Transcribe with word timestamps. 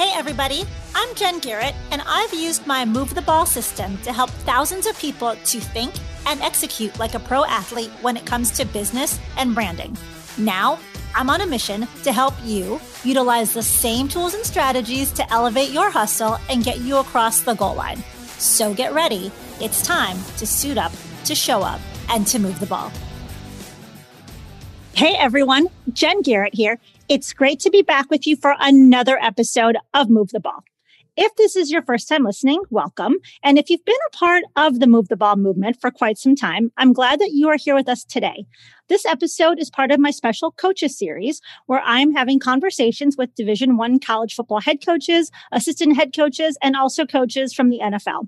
Hey, 0.00 0.12
everybody. 0.14 0.64
I'm 0.94 1.14
Jen 1.14 1.40
Garrett, 1.40 1.74
and 1.90 2.00
I've 2.06 2.32
used 2.32 2.66
my 2.66 2.86
Move 2.86 3.14
the 3.14 3.20
Ball 3.20 3.44
system 3.44 3.98
to 3.98 4.14
help 4.14 4.30
thousands 4.30 4.86
of 4.86 4.98
people 4.98 5.36
to 5.36 5.60
think 5.60 5.92
and 6.26 6.40
execute 6.40 6.98
like 6.98 7.12
a 7.12 7.18
pro 7.18 7.44
athlete 7.44 7.90
when 8.00 8.16
it 8.16 8.24
comes 8.24 8.50
to 8.52 8.64
business 8.64 9.20
and 9.36 9.54
branding. 9.54 9.94
Now, 10.38 10.78
I'm 11.14 11.28
on 11.28 11.42
a 11.42 11.46
mission 11.46 11.86
to 12.04 12.12
help 12.12 12.32
you 12.42 12.80
utilize 13.04 13.52
the 13.52 13.62
same 13.62 14.08
tools 14.08 14.32
and 14.32 14.42
strategies 14.42 15.12
to 15.12 15.30
elevate 15.30 15.68
your 15.68 15.90
hustle 15.90 16.38
and 16.48 16.64
get 16.64 16.78
you 16.78 16.96
across 16.96 17.42
the 17.42 17.52
goal 17.52 17.74
line. 17.74 18.02
So 18.38 18.72
get 18.72 18.94
ready. 18.94 19.30
It's 19.60 19.86
time 19.86 20.16
to 20.38 20.46
suit 20.46 20.78
up, 20.78 20.92
to 21.26 21.34
show 21.34 21.60
up, 21.60 21.82
and 22.08 22.26
to 22.28 22.38
move 22.38 22.58
the 22.58 22.64
ball. 22.64 22.90
Hey 24.94 25.14
everyone, 25.18 25.68
Jen 25.92 26.20
Garrett 26.20 26.54
here. 26.54 26.78
It's 27.08 27.32
great 27.32 27.58
to 27.60 27.70
be 27.70 27.80
back 27.80 28.10
with 28.10 28.26
you 28.26 28.36
for 28.36 28.54
another 28.60 29.18
episode 29.22 29.76
of 29.94 30.10
Move 30.10 30.30
the 30.30 30.40
Ball. 30.40 30.62
If 31.16 31.34
this 31.36 31.56
is 31.56 31.70
your 31.70 31.82
first 31.82 32.08
time 32.08 32.24
listening, 32.24 32.60
welcome. 32.70 33.14
And 33.42 33.58
if 33.58 33.70
you've 33.70 33.84
been 33.84 33.94
a 34.08 34.16
part 34.16 34.44
of 34.56 34.80
the 34.80 34.86
Move 34.86 35.08
the 35.08 35.16
Ball 35.16 35.36
movement 35.36 35.80
for 35.80 35.90
quite 35.90 36.18
some 36.18 36.36
time, 36.36 36.70
I'm 36.76 36.92
glad 36.92 37.18
that 37.20 37.32
you 37.32 37.48
are 37.48 37.56
here 37.56 37.74
with 37.74 37.88
us 37.88 38.04
today. 38.04 38.46
This 38.90 39.06
episode 39.06 39.60
is 39.60 39.70
part 39.70 39.92
of 39.92 40.00
my 40.00 40.10
special 40.10 40.50
coaches 40.50 40.98
series 40.98 41.40
where 41.66 41.80
I'm 41.84 42.12
having 42.12 42.40
conversations 42.40 43.16
with 43.16 43.32
Division 43.36 43.76
1 43.76 44.00
college 44.00 44.34
football 44.34 44.60
head 44.60 44.84
coaches, 44.84 45.30
assistant 45.52 45.94
head 45.94 46.12
coaches, 46.12 46.58
and 46.60 46.74
also 46.74 47.06
coaches 47.06 47.54
from 47.54 47.70
the 47.70 47.78
NFL. 47.78 48.26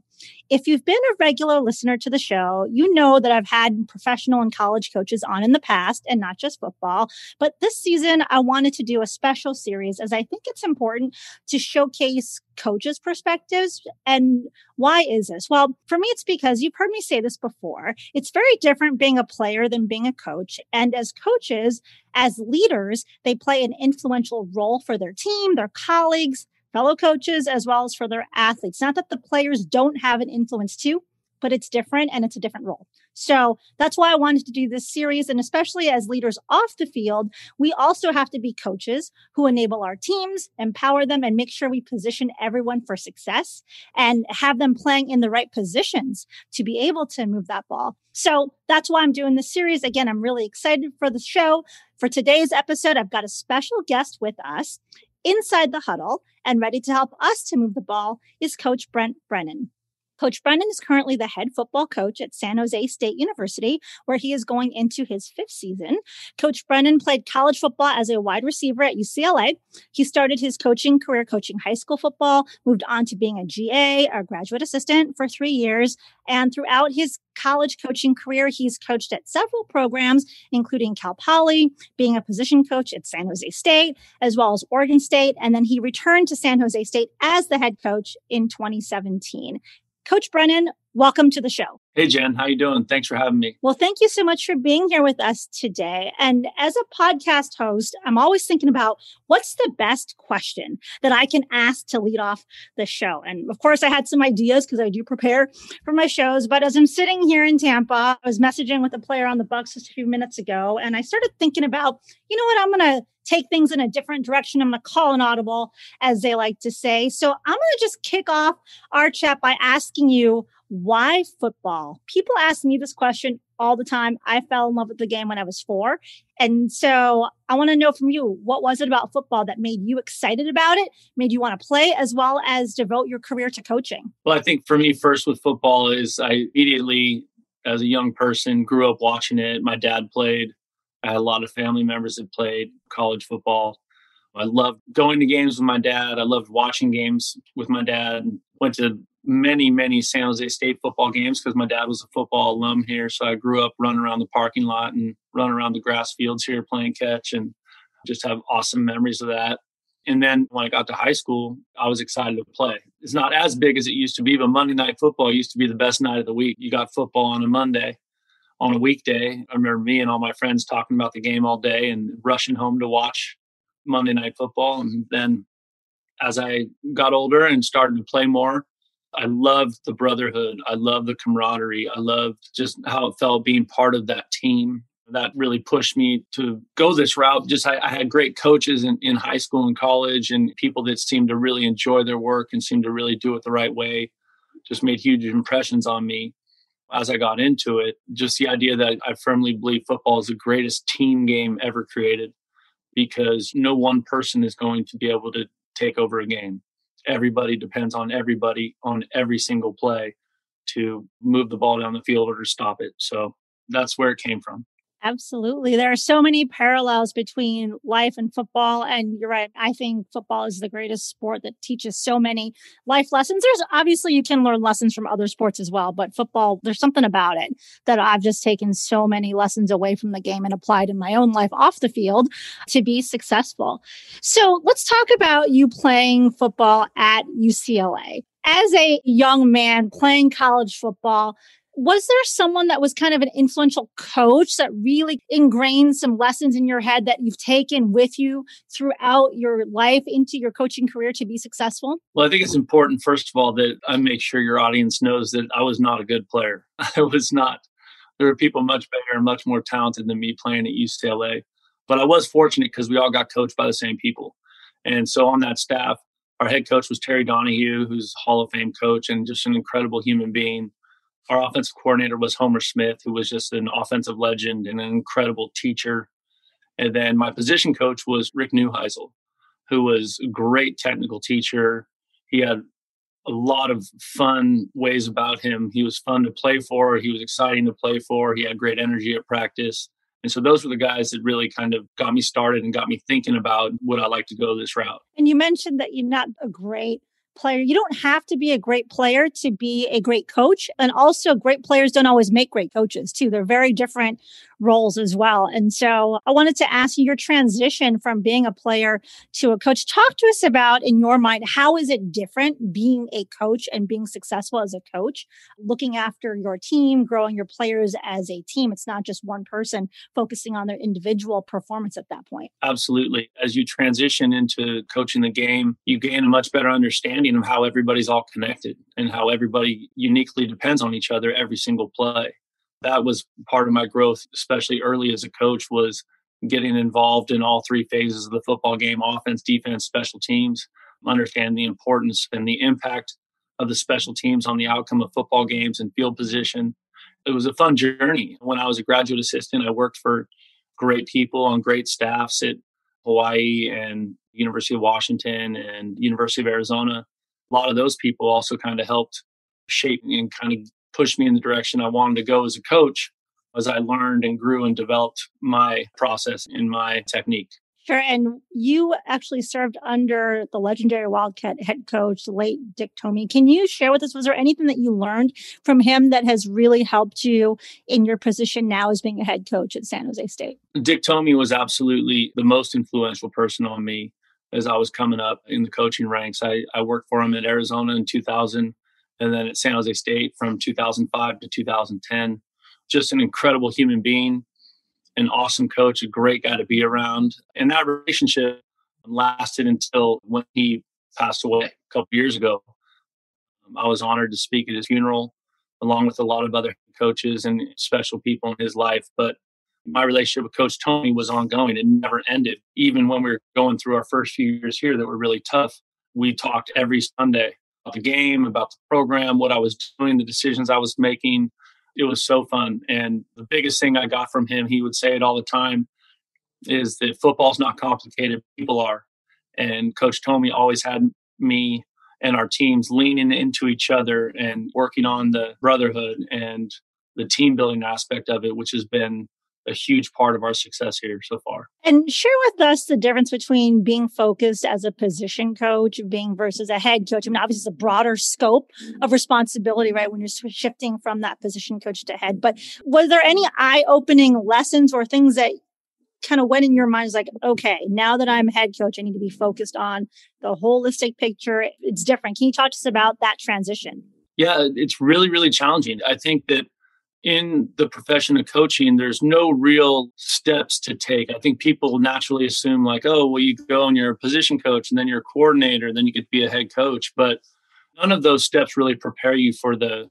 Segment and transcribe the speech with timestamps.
[0.50, 4.40] If you've been a regular listener to the show, you know that I've had professional
[4.40, 7.08] and college coaches on in the past and not just football.
[7.40, 11.16] But this season, I wanted to do a special series as I think it's important
[11.48, 13.82] to showcase coaches' perspectives.
[14.06, 14.44] And
[14.82, 15.48] why is this?
[15.48, 17.94] Well, for me, it's because you've heard me say this before.
[18.14, 20.58] It's very different being a player than being a coach.
[20.72, 21.80] And as coaches,
[22.14, 27.64] as leaders, they play an influential role for their team, their colleagues, fellow coaches, as
[27.64, 28.80] well as for their athletes.
[28.80, 31.04] Not that the players don't have an influence too,
[31.40, 32.88] but it's different and it's a different role.
[33.14, 35.28] So that's why I wanted to do this series.
[35.28, 39.82] And especially as leaders off the field, we also have to be coaches who enable
[39.82, 43.62] our teams, empower them, and make sure we position everyone for success
[43.96, 47.96] and have them playing in the right positions to be able to move that ball.
[48.12, 49.82] So that's why I'm doing this series.
[49.82, 51.64] Again, I'm really excited for the show.
[51.98, 54.80] For today's episode, I've got a special guest with us
[55.24, 59.16] inside the huddle and ready to help us to move the ball is Coach Brent
[59.28, 59.70] Brennan.
[60.22, 64.32] Coach Brennan is currently the head football coach at San Jose State University, where he
[64.32, 65.98] is going into his fifth season.
[66.38, 69.56] Coach Brennan played college football as a wide receiver at UCLA.
[69.90, 74.06] He started his coaching career coaching high school football, moved on to being a GA,
[74.14, 75.96] a graduate assistant for three years.
[76.28, 82.16] And throughout his college coaching career, he's coached at several programs, including Cal Poly, being
[82.16, 85.34] a position coach at San Jose State, as well as Oregon State.
[85.40, 89.58] And then he returned to San Jose State as the head coach in 2017.
[90.04, 91.80] Coach Brennan, welcome to the show.
[91.94, 92.84] Hey Jen, how you doing?
[92.84, 93.56] Thanks for having me.
[93.62, 96.12] Well, thank you so much for being here with us today.
[96.18, 101.26] And as a podcast host, I'm always thinking about what's the best question that I
[101.26, 102.44] can ask to lead off
[102.76, 103.22] the show.
[103.26, 105.50] And of course, I had some ideas because I do prepare
[105.84, 106.46] for my shows.
[106.46, 109.44] But as I'm sitting here in Tampa, I was messaging with a player on the
[109.44, 112.00] Bucks just a few minutes ago, and I started thinking about,
[112.30, 114.60] you know what, I'm going to take things in a different direction.
[114.60, 117.08] I'm going to call an audible, as they like to say.
[117.08, 118.56] So I'm going to just kick off
[118.90, 122.00] our chat by asking you why football?
[122.06, 124.16] People ask me this question all the time.
[124.24, 126.00] I fell in love with the game when I was four.
[126.40, 129.80] And so I want to know from you, what was it about football that made
[129.82, 133.50] you excited about it, made you want to play, as well as devote your career
[133.50, 134.14] to coaching?
[134.24, 137.26] Well, I think for me, first with football is I immediately,
[137.66, 139.62] as a young person, grew up watching it.
[139.62, 140.52] My dad played.
[141.02, 143.78] I had a lot of family members that played college football.
[144.34, 146.18] I loved going to games with my dad.
[146.18, 148.24] I loved watching games with my dad.
[148.58, 152.54] Went to many, many San Jose State football games because my dad was a football
[152.54, 153.08] alum here.
[153.08, 156.44] So I grew up running around the parking lot and running around the grass fields
[156.44, 157.54] here playing catch and
[158.06, 159.60] just have awesome memories of that.
[160.06, 162.78] And then when I got to high school, I was excited to play.
[163.00, 165.58] It's not as big as it used to be, but Monday night football used to
[165.58, 166.56] be the best night of the week.
[166.58, 167.98] You got football on a Monday.
[168.60, 171.58] On a weekday, I remember me and all my friends talking about the game all
[171.58, 173.36] day and rushing home to watch
[173.84, 174.80] Monday night football.
[174.80, 175.46] And then
[176.20, 178.64] as I got older and started to play more,
[179.14, 180.58] I loved the brotherhood.
[180.66, 181.88] I loved the camaraderie.
[181.88, 184.84] I loved just how it felt being part of that team.
[185.08, 187.46] That really pushed me to go this route.
[187.46, 190.98] Just I, I had great coaches in, in high school and college and people that
[190.98, 194.10] seemed to really enjoy their work and seemed to really do it the right way.
[194.66, 196.32] Just made huge impressions on me
[196.92, 197.96] as I got into it.
[198.12, 202.32] Just the idea that I firmly believe football is the greatest team game ever created
[202.94, 206.62] because no one person is going to be able to take over a game
[207.06, 210.14] everybody depends on everybody on every single play
[210.66, 212.92] to move the ball down the field or to stop it.
[212.98, 213.34] So
[213.68, 214.64] that's where it came from.
[215.04, 215.74] Absolutely.
[215.74, 218.84] There are so many parallels between life and football.
[218.84, 219.50] And you're right.
[219.56, 222.52] I think football is the greatest sport that teaches so many
[222.86, 223.42] life lessons.
[223.42, 227.02] There's obviously you can learn lessons from other sports as well, but football, there's something
[227.02, 227.52] about it
[227.86, 231.14] that I've just taken so many lessons away from the game and applied in my
[231.14, 232.28] own life off the field
[232.68, 233.82] to be successful.
[234.20, 238.22] So let's talk about you playing football at UCLA.
[238.44, 241.36] As a young man playing college football,
[241.74, 246.54] Was there someone that was kind of an influential coach that really ingrained some lessons
[246.54, 248.44] in your head that you've taken with you
[248.76, 251.96] throughout your life into your coaching career to be successful?
[252.14, 255.30] Well, I think it's important, first of all, that I make sure your audience knows
[255.30, 256.66] that I was not a good player.
[256.78, 257.60] I was not.
[258.18, 261.42] There were people much better and much more talented than me playing at UCLA.
[261.88, 264.36] But I was fortunate because we all got coached by the same people.
[264.84, 265.98] And so on that staff,
[266.38, 270.02] our head coach was Terry Donahue, who's Hall of Fame coach and just an incredible
[270.02, 270.70] human being
[271.30, 275.50] our offensive coordinator was Homer Smith, who was just an offensive legend and an incredible
[275.54, 276.08] teacher.
[276.78, 279.10] And then my position coach was Rick Neuheisel,
[279.68, 281.86] who was a great technical teacher.
[282.26, 282.62] He had
[283.26, 285.70] a lot of fun ways about him.
[285.72, 286.96] He was fun to play for.
[286.96, 288.34] He was exciting to play for.
[288.34, 289.88] He had great energy at practice.
[290.22, 292.88] And so those were the guys that really kind of got me started and got
[292.88, 295.02] me thinking about would I like to go this route.
[295.16, 297.02] And you mentioned that you're not a great
[297.34, 297.60] player.
[297.60, 300.70] You don't have to be a great player to be a great coach.
[300.78, 303.30] And also, great players don't always make great coaches, too.
[303.30, 304.20] They're very different
[304.60, 305.46] roles as well.
[305.46, 309.00] And so I wanted to ask you your transition from being a player
[309.34, 309.86] to a coach.
[309.86, 313.88] Talk to us about, in your mind, how is it different being a coach and
[313.88, 315.26] being successful as a coach,
[315.58, 318.70] looking after your team, growing your players as a team?
[318.70, 322.52] It's not just one person focusing on their individual performance at that point.
[322.62, 323.30] Absolutely.
[323.42, 327.64] As you transition into coaching the game, you gain a much better understanding of how
[327.64, 332.32] everybody's all connected and how everybody uniquely depends on each other every single play
[332.82, 336.04] that was part of my growth, especially early as a coach, was
[336.48, 340.66] getting involved in all three phases of the football game offense, defense, special teams,
[341.06, 343.16] understand the importance and the impact
[343.58, 346.74] of the special teams on the outcome of football games and field position.
[347.24, 348.36] It was a fun journey.
[348.40, 350.28] When I was a graduate assistant, I worked for
[350.76, 352.56] great people on great staffs at
[353.04, 357.06] Hawaii and University of Washington and University of Arizona.
[357.52, 359.22] A lot of those people also kind of helped
[359.68, 360.58] shape me and kind of
[360.92, 363.10] pushed me in the direction I wanted to go as a coach
[363.56, 367.50] as I learned and grew and developed my process and my technique.
[367.84, 367.98] Sure.
[367.98, 373.28] And you actually served under the legendary Wildcat head coach, the late Dick Tomey.
[373.28, 375.32] Can you share with us, was there anything that you learned
[375.64, 377.58] from him that has really helped you
[377.88, 380.58] in your position now as being a head coach at San Jose State?
[380.80, 384.12] Dick Tomey was absolutely the most influential person on me
[384.52, 386.42] as I was coming up in the coaching ranks.
[386.42, 388.74] I, I worked for him at Arizona in 2000
[389.20, 392.42] and then at San Jose State from 2005 to 2010.
[392.90, 394.44] Just an incredible human being,
[395.16, 397.36] an awesome coach, a great guy to be around.
[397.54, 398.60] And that relationship
[399.06, 400.84] lasted until when he
[401.16, 402.62] passed away a couple years ago.
[403.66, 405.34] Um, I was honored to speak at his funeral
[405.82, 409.08] along with a lot of other coaches and special people in his life.
[409.16, 409.36] But
[409.86, 411.76] my relationship with Coach Tomey was ongoing.
[411.76, 412.58] It never ended.
[412.76, 415.80] Even when we were going through our first few years here that were really tough,
[416.14, 420.24] we talked every Sunday about the game, about the program, what I was doing, the
[420.24, 421.50] decisions I was making.
[421.96, 422.80] It was so fun.
[422.88, 425.88] And the biggest thing I got from him, he would say it all the time,
[426.64, 429.04] is that football's not complicated, people are.
[429.58, 431.84] And Coach Tomey always had me
[432.20, 436.70] and our teams leaning into each other and working on the brotherhood and
[437.16, 439.28] the team building aspect of it, which has been
[439.66, 441.68] a huge part of our success here so far.
[441.84, 446.70] And share with us the difference between being focused as a position coach being versus
[446.70, 447.26] a head coach.
[447.26, 449.12] I mean, obviously, it's a broader scope of mm-hmm.
[449.12, 450.10] responsibility, right?
[450.10, 452.40] When you're shifting from that position coach to head.
[452.40, 455.52] But was there any eye opening lessons or things that
[456.26, 457.06] kind of went in your mind?
[457.06, 460.08] Is like, okay, now that I'm head coach, I need to be focused on
[460.40, 461.64] the holistic picture.
[461.80, 462.38] It's different.
[462.38, 464.04] Can you talk to us about that transition?
[464.36, 466.00] Yeah, it's really, really challenging.
[466.06, 466.64] I think that
[467.24, 471.30] in the profession of coaching, there's no real steps to take.
[471.30, 474.90] I think people naturally assume, like, oh, well, you go and you're a position coach
[474.90, 477.12] and then you're a coordinator, then you get to be a head coach.
[477.16, 477.40] But
[477.96, 480.08] none of those steps really prepare you for the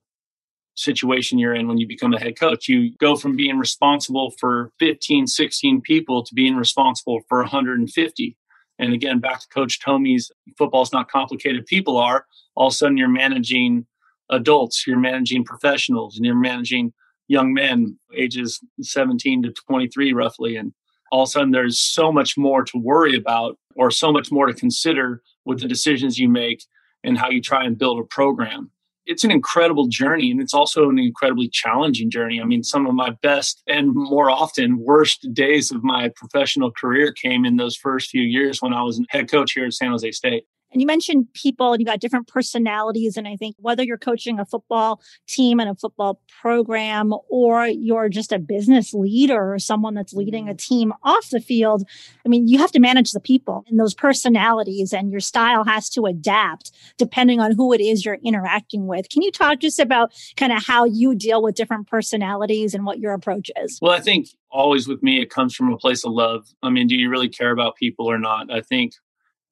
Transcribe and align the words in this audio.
situation 0.75 1.37
you're 1.37 1.53
in 1.53 1.67
when 1.67 1.77
you 1.77 1.87
become 1.87 2.13
a 2.13 2.19
head 2.19 2.39
coach. 2.39 2.69
You 2.69 2.95
go 2.97 3.17
from 3.17 3.35
being 3.35 3.57
responsible 3.57 4.31
for 4.39 4.71
15, 4.79 5.27
16 5.27 5.81
people 5.81 6.23
to 6.23 6.33
being 6.33 6.55
responsible 6.55 7.19
for 7.27 7.39
150. 7.39 8.37
And 8.79 8.93
again, 8.93 9.19
back 9.19 9.41
to 9.41 9.47
Coach 9.49 9.81
Tomey's 9.81 10.31
football's 10.57 10.93
not 10.93 11.11
complicated, 11.11 11.65
people 11.65 11.97
are. 11.97 12.25
All 12.55 12.67
of 12.67 12.73
a 12.73 12.75
sudden, 12.75 12.97
you're 12.97 13.09
managing 13.09 13.85
adults, 14.31 14.85
you're 14.87 14.99
managing 14.99 15.43
professionals, 15.43 16.17
and 16.17 16.25
you're 16.25 16.35
managing 16.35 16.93
young 17.27 17.53
men 17.53 17.97
ages 18.15 18.59
17 18.81 19.43
to 19.43 19.53
23 19.53 20.11
roughly 20.11 20.57
and 20.57 20.73
all 21.11 21.23
of 21.23 21.27
a 21.27 21.31
sudden 21.31 21.51
there's 21.51 21.79
so 21.79 22.11
much 22.11 22.37
more 22.37 22.63
to 22.63 22.77
worry 22.77 23.15
about 23.15 23.57
or 23.75 23.89
so 23.89 24.11
much 24.11 24.31
more 24.31 24.47
to 24.47 24.53
consider 24.53 25.21
with 25.45 25.61
the 25.61 25.67
decisions 25.67 26.17
you 26.17 26.27
make 26.27 26.63
and 27.03 27.17
how 27.17 27.29
you 27.29 27.41
try 27.41 27.63
and 27.63 27.77
build 27.77 27.99
a 27.99 28.03
program. 28.03 28.69
It's 29.05 29.23
an 29.23 29.31
incredible 29.31 29.87
journey 29.87 30.29
and 30.29 30.41
it's 30.41 30.53
also 30.53 30.89
an 30.89 30.99
incredibly 30.99 31.49
challenging 31.49 32.09
journey. 32.09 32.41
I 32.41 32.43
mean 32.43 32.63
some 32.63 32.85
of 32.85 32.93
my 32.93 33.11
best 33.21 33.61
and 33.67 33.91
more 33.93 34.29
often 34.29 34.79
worst 34.79 35.27
days 35.33 35.71
of 35.71 35.83
my 35.83 36.09
professional 36.15 36.71
career 36.71 37.13
came 37.13 37.45
in 37.45 37.55
those 37.55 37.77
first 37.77 38.09
few 38.09 38.23
years 38.23 38.61
when 38.61 38.73
i 38.73 38.83
was 38.83 39.01
head 39.09 39.29
coach 39.29 39.53
here 39.53 39.65
at 39.65 39.73
san 39.73 39.91
jose 39.91 40.11
state 40.11 40.43
And 40.71 40.81
you 40.81 40.87
mentioned 40.87 41.27
people 41.33 41.73
and 41.73 41.81
you 41.81 41.85
got 41.85 41.99
different 41.99 42.27
personalities. 42.27 43.17
And 43.17 43.27
I 43.27 43.35
think 43.35 43.55
whether 43.59 43.83
you're 43.83 43.97
coaching 43.97 44.39
a 44.39 44.45
football 44.45 45.01
team 45.27 45.59
and 45.59 45.69
a 45.69 45.75
football 45.75 46.21
program, 46.41 47.13
or 47.29 47.67
you're 47.67 48.09
just 48.09 48.31
a 48.31 48.39
business 48.39 48.93
leader 48.93 49.53
or 49.53 49.59
someone 49.59 49.93
that's 49.93 50.13
leading 50.13 50.47
a 50.47 50.51
mm-hmm. 50.51 50.75
team 50.75 50.93
off 51.03 51.29
the 51.29 51.39
field, 51.39 51.83
I 52.25 52.29
mean, 52.29 52.47
you 52.47 52.57
have 52.57 52.71
to 52.71 52.79
manage 52.79 53.11
the 53.11 53.19
people 53.19 53.63
and 53.67 53.79
those 53.79 53.93
personalities, 53.93 54.93
and 54.93 55.11
your 55.11 55.19
style 55.19 55.63
has 55.65 55.89
to 55.91 56.05
adapt 56.05 56.71
depending 56.97 57.39
on 57.39 57.53
who 57.55 57.73
it 57.73 57.81
is 57.81 58.05
you're 58.05 58.19
interacting 58.23 58.87
with. 58.87 59.09
Can 59.09 59.21
you 59.21 59.31
talk 59.31 59.59
just 59.59 59.79
about 59.79 60.13
kind 60.37 60.53
of 60.53 60.63
how 60.63 60.85
you 60.85 61.15
deal 61.15 61.41
with 61.41 61.55
different 61.55 61.87
personalities 61.87 62.73
and 62.73 62.85
what 62.85 62.99
your 62.99 63.13
approach 63.13 63.49
is? 63.61 63.79
Well, 63.81 63.91
I 63.91 63.99
think 63.99 64.27
always 64.49 64.87
with 64.87 65.01
me, 65.03 65.21
it 65.21 65.29
comes 65.29 65.55
from 65.55 65.71
a 65.71 65.77
place 65.77 66.05
of 66.05 66.11
love. 66.11 66.47
I 66.63 66.69
mean, 66.69 66.87
do 66.87 66.95
you 66.95 67.09
really 67.09 67.29
care 67.29 67.51
about 67.51 67.75
people 67.75 68.05
or 68.05 68.17
not? 68.19 68.51
I 68.51 68.61
think 68.61 68.93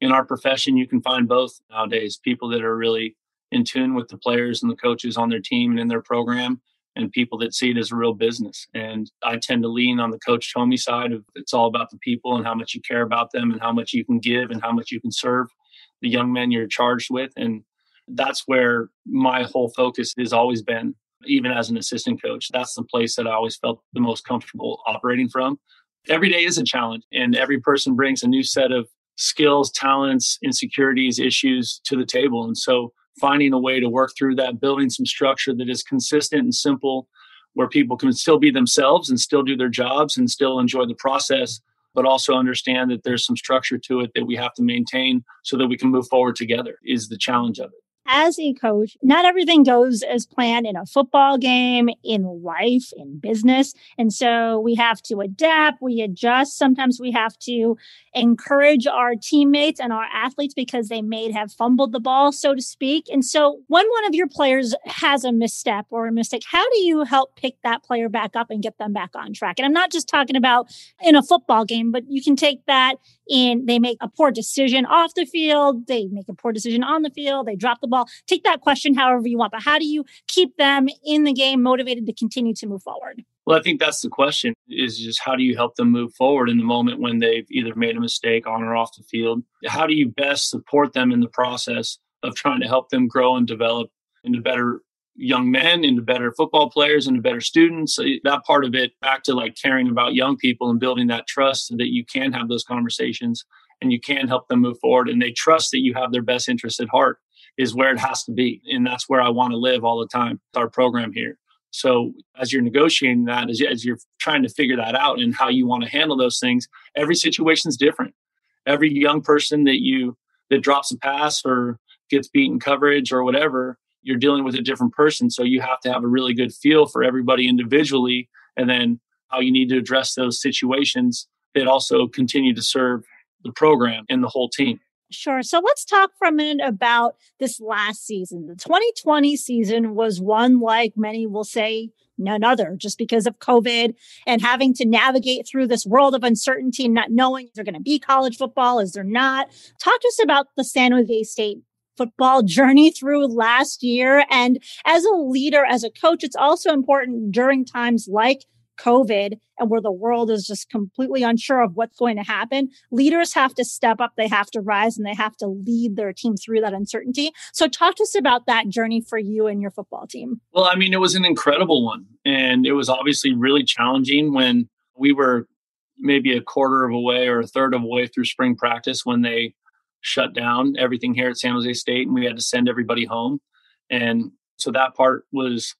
in 0.01 0.11
our 0.11 0.25
profession, 0.25 0.77
you 0.77 0.87
can 0.87 1.01
find 1.01 1.27
both 1.27 1.59
nowadays 1.69 2.19
people 2.23 2.49
that 2.49 2.63
are 2.63 2.77
really 2.77 3.15
in 3.51 3.63
tune 3.63 3.95
with 3.95 4.07
the 4.07 4.17
players 4.17 4.61
and 4.61 4.71
the 4.71 4.75
coaches 4.75 5.17
on 5.17 5.29
their 5.29 5.41
team 5.41 5.71
and 5.71 5.79
in 5.79 5.87
their 5.87 6.01
program, 6.01 6.61
and 6.95 7.11
people 7.11 7.37
that 7.39 7.53
see 7.53 7.71
it 7.71 7.77
as 7.77 7.91
a 7.91 7.95
real 7.95 8.13
business. 8.13 8.67
And 8.73 9.09
I 9.23 9.37
tend 9.37 9.63
to 9.63 9.69
lean 9.69 9.99
on 9.99 10.11
the 10.11 10.19
coach 10.19 10.53
Tomey 10.55 10.77
side 10.77 11.11
of 11.11 11.23
it's 11.35 11.53
all 11.53 11.67
about 11.67 11.89
the 11.89 11.97
people 11.97 12.35
and 12.35 12.45
how 12.45 12.53
much 12.53 12.73
you 12.73 12.81
care 12.81 13.01
about 13.01 13.31
them 13.31 13.51
and 13.51 13.61
how 13.61 13.71
much 13.71 13.93
you 13.93 14.05
can 14.05 14.19
give 14.19 14.51
and 14.51 14.61
how 14.61 14.71
much 14.71 14.91
you 14.91 14.99
can 14.99 15.11
serve 15.11 15.47
the 16.01 16.09
young 16.09 16.31
men 16.31 16.51
you're 16.51 16.67
charged 16.67 17.09
with. 17.09 17.31
And 17.35 17.63
that's 18.07 18.43
where 18.47 18.89
my 19.05 19.43
whole 19.43 19.69
focus 19.75 20.13
has 20.17 20.33
always 20.33 20.61
been, 20.61 20.95
even 21.25 21.51
as 21.51 21.69
an 21.69 21.77
assistant 21.77 22.21
coach. 22.21 22.49
That's 22.51 22.73
the 22.73 22.83
place 22.83 23.15
that 23.15 23.27
I 23.27 23.33
always 23.33 23.57
felt 23.57 23.81
the 23.93 23.99
most 23.99 24.25
comfortable 24.25 24.81
operating 24.87 25.29
from. 25.29 25.59
Every 26.07 26.29
day 26.29 26.43
is 26.43 26.57
a 26.57 26.63
challenge, 26.63 27.03
and 27.11 27.35
every 27.35 27.59
person 27.59 27.95
brings 27.95 28.23
a 28.23 28.27
new 28.27 28.43
set 28.43 28.71
of 28.71 28.87
skills, 29.19 29.69
talents, 29.71 30.39
insecurities, 30.41 31.19
issues 31.19 31.81
to 31.83 31.97
the 31.97 32.05
table. 32.05 32.45
And 32.45 32.57
so 32.57 32.93
finding 33.19 33.51
a 33.51 33.59
way 33.59 33.79
to 33.79 33.89
work 33.89 34.11
through 34.17 34.35
that, 34.35 34.61
building 34.61 34.89
some 34.89 35.05
structure 35.05 35.53
that 35.53 35.69
is 35.69 35.83
consistent 35.83 36.43
and 36.43 36.55
simple, 36.55 37.07
where 37.53 37.67
people 37.67 37.97
can 37.97 38.13
still 38.13 38.39
be 38.39 38.49
themselves 38.49 39.09
and 39.09 39.19
still 39.19 39.43
do 39.43 39.57
their 39.57 39.69
jobs 39.69 40.17
and 40.17 40.29
still 40.31 40.57
enjoy 40.57 40.85
the 40.85 40.95
process, 40.95 41.59
but 41.93 42.05
also 42.05 42.33
understand 42.33 42.89
that 42.89 43.03
there's 43.03 43.25
some 43.25 43.35
structure 43.35 43.77
to 43.77 43.99
it 43.99 44.11
that 44.15 44.25
we 44.25 44.37
have 44.37 44.53
to 44.53 44.63
maintain 44.63 45.23
so 45.43 45.57
that 45.57 45.67
we 45.67 45.77
can 45.77 45.89
move 45.89 46.07
forward 46.07 46.37
together 46.37 46.79
is 46.85 47.09
the 47.09 47.17
challenge 47.17 47.59
of 47.59 47.71
it 47.73 47.83
as 48.09 48.39
a 48.39 48.53
coach, 48.53 48.97
not 49.03 49.23
everything 49.23 49.63
goes 49.63 50.01
as 50.01 50.25
planned 50.25 50.65
in 50.65 50.75
a 50.75 50.85
football 50.85 51.37
game, 51.37 51.89
in 52.03 52.23
life, 52.43 52.91
in 52.97 53.19
business. 53.19 53.73
And 53.97 54.11
so 54.11 54.59
we 54.59 54.73
have 54.75 55.01
to 55.03 55.19
adapt, 55.19 55.81
we 55.81 56.01
adjust. 56.01 56.57
Sometimes 56.57 56.99
we 56.99 57.11
have 57.11 57.37
to 57.39 57.77
encourage 58.13 58.87
our 58.87 59.13
teammates 59.15 59.79
and 59.79 59.93
our 59.93 60.05
athletes 60.11 60.55
because 60.55 60.87
they 60.87 61.03
may 61.03 61.31
have 61.31 61.51
fumbled 61.51 61.91
the 61.91 61.99
ball, 61.99 62.31
so 62.31 62.55
to 62.55 62.61
speak. 62.61 63.05
And 63.11 63.23
so 63.23 63.61
when 63.67 63.87
one 63.87 64.05
of 64.05 64.15
your 64.15 64.27
players 64.27 64.73
has 64.85 65.23
a 65.23 65.31
misstep 65.31 65.85
or 65.91 66.07
a 66.07 66.11
mistake, 66.11 66.41
how 66.49 66.67
do 66.71 66.79
you 66.79 67.03
help 67.03 67.35
pick 67.35 67.55
that 67.63 67.83
player 67.83 68.09
back 68.09 68.35
up 68.35 68.49
and 68.49 68.63
get 68.63 68.79
them 68.79 68.91
back 68.91 69.11
on 69.13 69.33
track? 69.33 69.59
And 69.59 69.65
I'm 69.67 69.73
not 69.73 69.91
just 69.91 70.07
talking 70.07 70.35
about 70.35 70.67
in 71.01 71.15
a 71.15 71.21
football 71.21 71.63
game, 71.63 71.91
but 71.91 72.03
you 72.09 72.23
can 72.23 72.35
take 72.35 72.65
that 72.65 72.95
in 73.29 73.65
they 73.65 73.77
make 73.77 73.97
a 74.01 74.09
poor 74.09 74.31
decision 74.31 74.85
off 74.85 75.13
the 75.13 75.25
field, 75.25 75.87
they 75.87 76.07
make 76.07 76.27
a 76.27 76.33
poor 76.33 76.51
decision 76.51 76.83
on 76.83 77.03
the 77.03 77.11
field, 77.11 77.45
they 77.45 77.55
drop 77.55 77.79
the 77.79 77.87
ball 77.87 77.98
take 78.27 78.43
that 78.43 78.61
question 78.61 78.93
however 78.93 79.27
you 79.27 79.37
want, 79.37 79.51
but 79.51 79.63
how 79.63 79.79
do 79.79 79.85
you 79.85 80.05
keep 80.27 80.57
them 80.57 80.87
in 81.05 81.23
the 81.23 81.33
game 81.33 81.61
motivated 81.61 82.05
to 82.05 82.13
continue 82.13 82.53
to 82.55 82.67
move 82.67 82.83
forward? 82.83 83.23
Well, 83.49 83.57
I 83.57 83.63
think 83.63 83.79
that's 83.79 84.01
the 84.01 84.09
question 84.09 84.53
is 84.67 84.99
just 84.99 85.21
how 85.23 85.35
do 85.35 85.41
you 85.41 85.55
help 85.55 85.75
them 85.75 85.89
move 85.89 86.13
forward 86.13 86.49
in 86.49 86.59
the 86.59 86.63
moment 86.63 86.99
when 86.99 87.17
they've 87.17 87.47
either 87.49 87.73
made 87.73 87.97
a 87.97 87.99
mistake 87.99 88.45
on 88.45 88.61
or 88.61 88.75
off 88.75 88.95
the 88.95 89.03
field? 89.03 89.41
How 89.65 89.87
do 89.87 89.95
you 89.95 90.07
best 90.07 90.51
support 90.51 90.93
them 90.93 91.11
in 91.11 91.19
the 91.19 91.29
process 91.29 91.97
of 92.21 92.35
trying 92.35 92.61
to 92.61 92.67
help 92.67 92.89
them 92.89 93.07
grow 93.07 93.35
and 93.35 93.47
develop 93.47 93.89
into 94.23 94.39
better 94.39 94.81
young 95.15 95.49
men, 95.49 95.83
into 95.83 96.03
better 96.03 96.31
football 96.31 96.69
players, 96.69 97.07
into 97.07 97.21
better 97.21 97.41
students? 97.41 97.97
That 98.23 98.43
part 98.45 98.65
of 98.65 98.75
it, 98.75 98.91
back 99.01 99.23
to 99.23 99.33
like 99.33 99.55
caring 99.59 99.89
about 99.89 100.13
young 100.13 100.37
people 100.37 100.69
and 100.69 100.79
building 100.79 101.07
that 101.07 101.25
trust 101.25 101.67
so 101.67 101.75
that 101.77 101.91
you 101.91 102.05
can 102.05 102.33
have 102.33 102.49
those 102.49 102.63
conversations 102.63 103.45
and 103.81 103.91
you 103.91 103.99
can 103.99 104.27
help 104.27 104.47
them 104.47 104.59
move 104.59 104.77
forward 104.79 105.09
and 105.09 105.21
they 105.21 105.31
trust 105.31 105.71
that 105.71 105.79
you 105.79 105.93
have 105.95 106.11
their 106.11 106.21
best 106.21 106.49
interest 106.49 106.79
at 106.79 106.89
heart 106.89 107.17
is 107.59 107.75
where 107.75 107.91
it 107.91 107.99
has 107.99 108.23
to 108.23 108.31
be. 108.31 108.61
And 108.71 108.87
that's 108.87 109.09
where 109.09 109.21
I 109.21 109.27
want 109.27 109.51
to 109.51 109.57
live 109.57 109.83
all 109.83 109.99
the 109.99 110.07
time, 110.07 110.39
our 110.55 110.69
program 110.69 111.11
here. 111.11 111.37
So 111.71 112.13
as 112.39 112.53
you're 112.53 112.61
negotiating 112.61 113.25
that, 113.25 113.49
as, 113.49 113.61
as 113.61 113.83
you're 113.83 113.99
trying 114.17 114.43
to 114.43 114.49
figure 114.49 114.77
that 114.77 114.95
out 114.95 115.19
and 115.19 115.35
how 115.35 115.49
you 115.49 115.67
want 115.67 115.83
to 115.83 115.89
handle 115.89 116.15
those 116.15 116.39
things, 116.39 116.69
every 116.95 117.15
situation 117.15 117.67
is 117.67 117.75
different. 117.75 118.15
Every 118.65 118.91
young 118.91 119.21
person 119.21 119.65
that 119.65 119.81
you 119.81 120.17
that 120.49 120.63
drops 120.63 120.91
a 120.91 120.97
pass 120.97 121.41
or 121.45 121.77
gets 122.09 122.29
beaten 122.29 122.59
coverage 122.59 123.11
or 123.11 123.23
whatever, 123.25 123.77
you're 124.03 124.17
dealing 124.17 124.45
with 124.45 124.55
a 124.55 124.61
different 124.61 124.93
person. 124.93 125.29
So 125.29 125.43
you 125.43 125.59
have 125.59 125.81
to 125.81 125.91
have 125.91 126.03
a 126.03 126.07
really 126.07 126.33
good 126.33 126.53
feel 126.53 126.87
for 126.87 127.03
everybody 127.03 127.47
individually 127.47 128.29
and 128.55 128.69
then 128.69 129.01
how 129.27 129.41
you 129.41 129.51
need 129.51 129.69
to 129.69 129.77
address 129.77 130.15
those 130.15 130.41
situations 130.41 131.27
that 131.55 131.67
also 131.67 132.07
continue 132.07 132.55
to 132.55 132.61
serve 132.61 133.03
the 133.43 133.51
program 133.51 134.05
and 134.09 134.23
the 134.23 134.29
whole 134.29 134.49
team. 134.49 134.79
Sure. 135.11 135.41
So 135.41 135.59
let's 135.59 135.85
talk 135.85 136.11
for 136.17 136.27
a 136.27 136.31
minute 136.31 136.65
about 136.65 137.15
this 137.39 137.59
last 137.59 138.05
season. 138.05 138.45
The 138.45 138.55
2020 138.55 139.35
season 139.37 139.95
was 139.95 140.21
one 140.21 140.59
like 140.59 140.93
many 140.95 141.25
will 141.25 141.43
say 141.43 141.89
none 142.19 142.43
other 142.43 142.75
just 142.77 142.97
because 142.97 143.25
of 143.25 143.39
COVID 143.39 143.95
and 144.27 144.41
having 144.41 144.73
to 144.75 144.85
navigate 144.85 145.47
through 145.47 145.67
this 145.67 145.85
world 145.85 146.13
of 146.13 146.23
uncertainty 146.23 146.85
and 146.85 146.93
not 146.93 147.11
knowing 147.11 147.45
is 147.45 147.53
there 147.55 147.63
going 147.63 147.73
to 147.73 147.81
be 147.81 147.97
college 147.97 148.37
football, 148.37 148.79
is 148.79 148.91
there 148.91 149.03
not? 149.03 149.47
Talk 149.81 149.99
to 149.99 150.07
us 150.07 150.19
about 150.21 150.47
the 150.55 150.63
San 150.63 150.91
Jose 150.91 151.23
State 151.23 151.59
football 151.97 152.43
journey 152.43 152.91
through 152.91 153.27
last 153.27 153.81
year. 153.81 154.25
And 154.29 154.61
as 154.85 155.03
a 155.05 155.15
leader, 155.15 155.65
as 155.65 155.83
a 155.83 155.89
coach, 155.89 156.23
it's 156.23 156.35
also 156.35 156.71
important 156.71 157.31
during 157.31 157.65
times 157.65 158.07
like 158.09 158.45
COVID 158.79 159.33
and 159.59 159.69
where 159.69 159.81
the 159.81 159.91
world 159.91 160.31
is 160.31 160.47
just 160.47 160.69
completely 160.69 161.23
unsure 161.23 161.61
of 161.61 161.75
what's 161.75 161.97
going 161.97 162.15
to 162.15 162.23
happen, 162.23 162.69
leaders 162.91 163.33
have 163.33 163.53
to 163.55 163.65
step 163.65 163.99
up, 163.99 164.13
they 164.15 164.27
have 164.27 164.49
to 164.51 164.61
rise, 164.61 164.97
and 164.97 165.05
they 165.05 165.15
have 165.15 165.35
to 165.37 165.47
lead 165.47 165.95
their 165.95 166.13
team 166.13 166.35
through 166.35 166.61
that 166.61 166.73
uncertainty. 166.73 167.31
So, 167.53 167.67
talk 167.67 167.95
to 167.95 168.03
us 168.03 168.15
about 168.15 168.45
that 168.45 168.69
journey 168.69 169.01
for 169.01 169.17
you 169.17 169.47
and 169.47 169.61
your 169.61 169.71
football 169.71 170.07
team. 170.07 170.41
Well, 170.53 170.65
I 170.65 170.75
mean, 170.75 170.93
it 170.93 170.99
was 170.99 171.15
an 171.15 171.25
incredible 171.25 171.85
one. 171.85 172.05
And 172.25 172.65
it 172.65 172.73
was 172.73 172.89
obviously 172.89 173.33
really 173.33 173.63
challenging 173.63 174.33
when 174.33 174.69
we 174.97 175.13
were 175.13 175.47
maybe 175.97 176.35
a 176.35 176.41
quarter 176.41 176.85
of 176.85 176.93
a 176.93 176.99
way 176.99 177.27
or 177.27 177.39
a 177.39 177.47
third 177.47 177.73
of 177.73 177.81
a 177.81 177.87
way 177.87 178.07
through 178.07 178.25
spring 178.25 178.55
practice 178.55 179.05
when 179.05 179.21
they 179.21 179.53
shut 180.01 180.33
down 180.33 180.75
everything 180.77 181.13
here 181.13 181.29
at 181.29 181.37
San 181.37 181.53
Jose 181.53 181.73
State 181.73 182.07
and 182.07 182.15
we 182.15 182.25
had 182.25 182.37
to 182.37 182.41
send 182.41 182.69
everybody 182.69 183.05
home. 183.05 183.39
And 183.89 184.31
so 184.57 184.71
that 184.71 184.95
part 184.95 185.25
was 185.31 185.75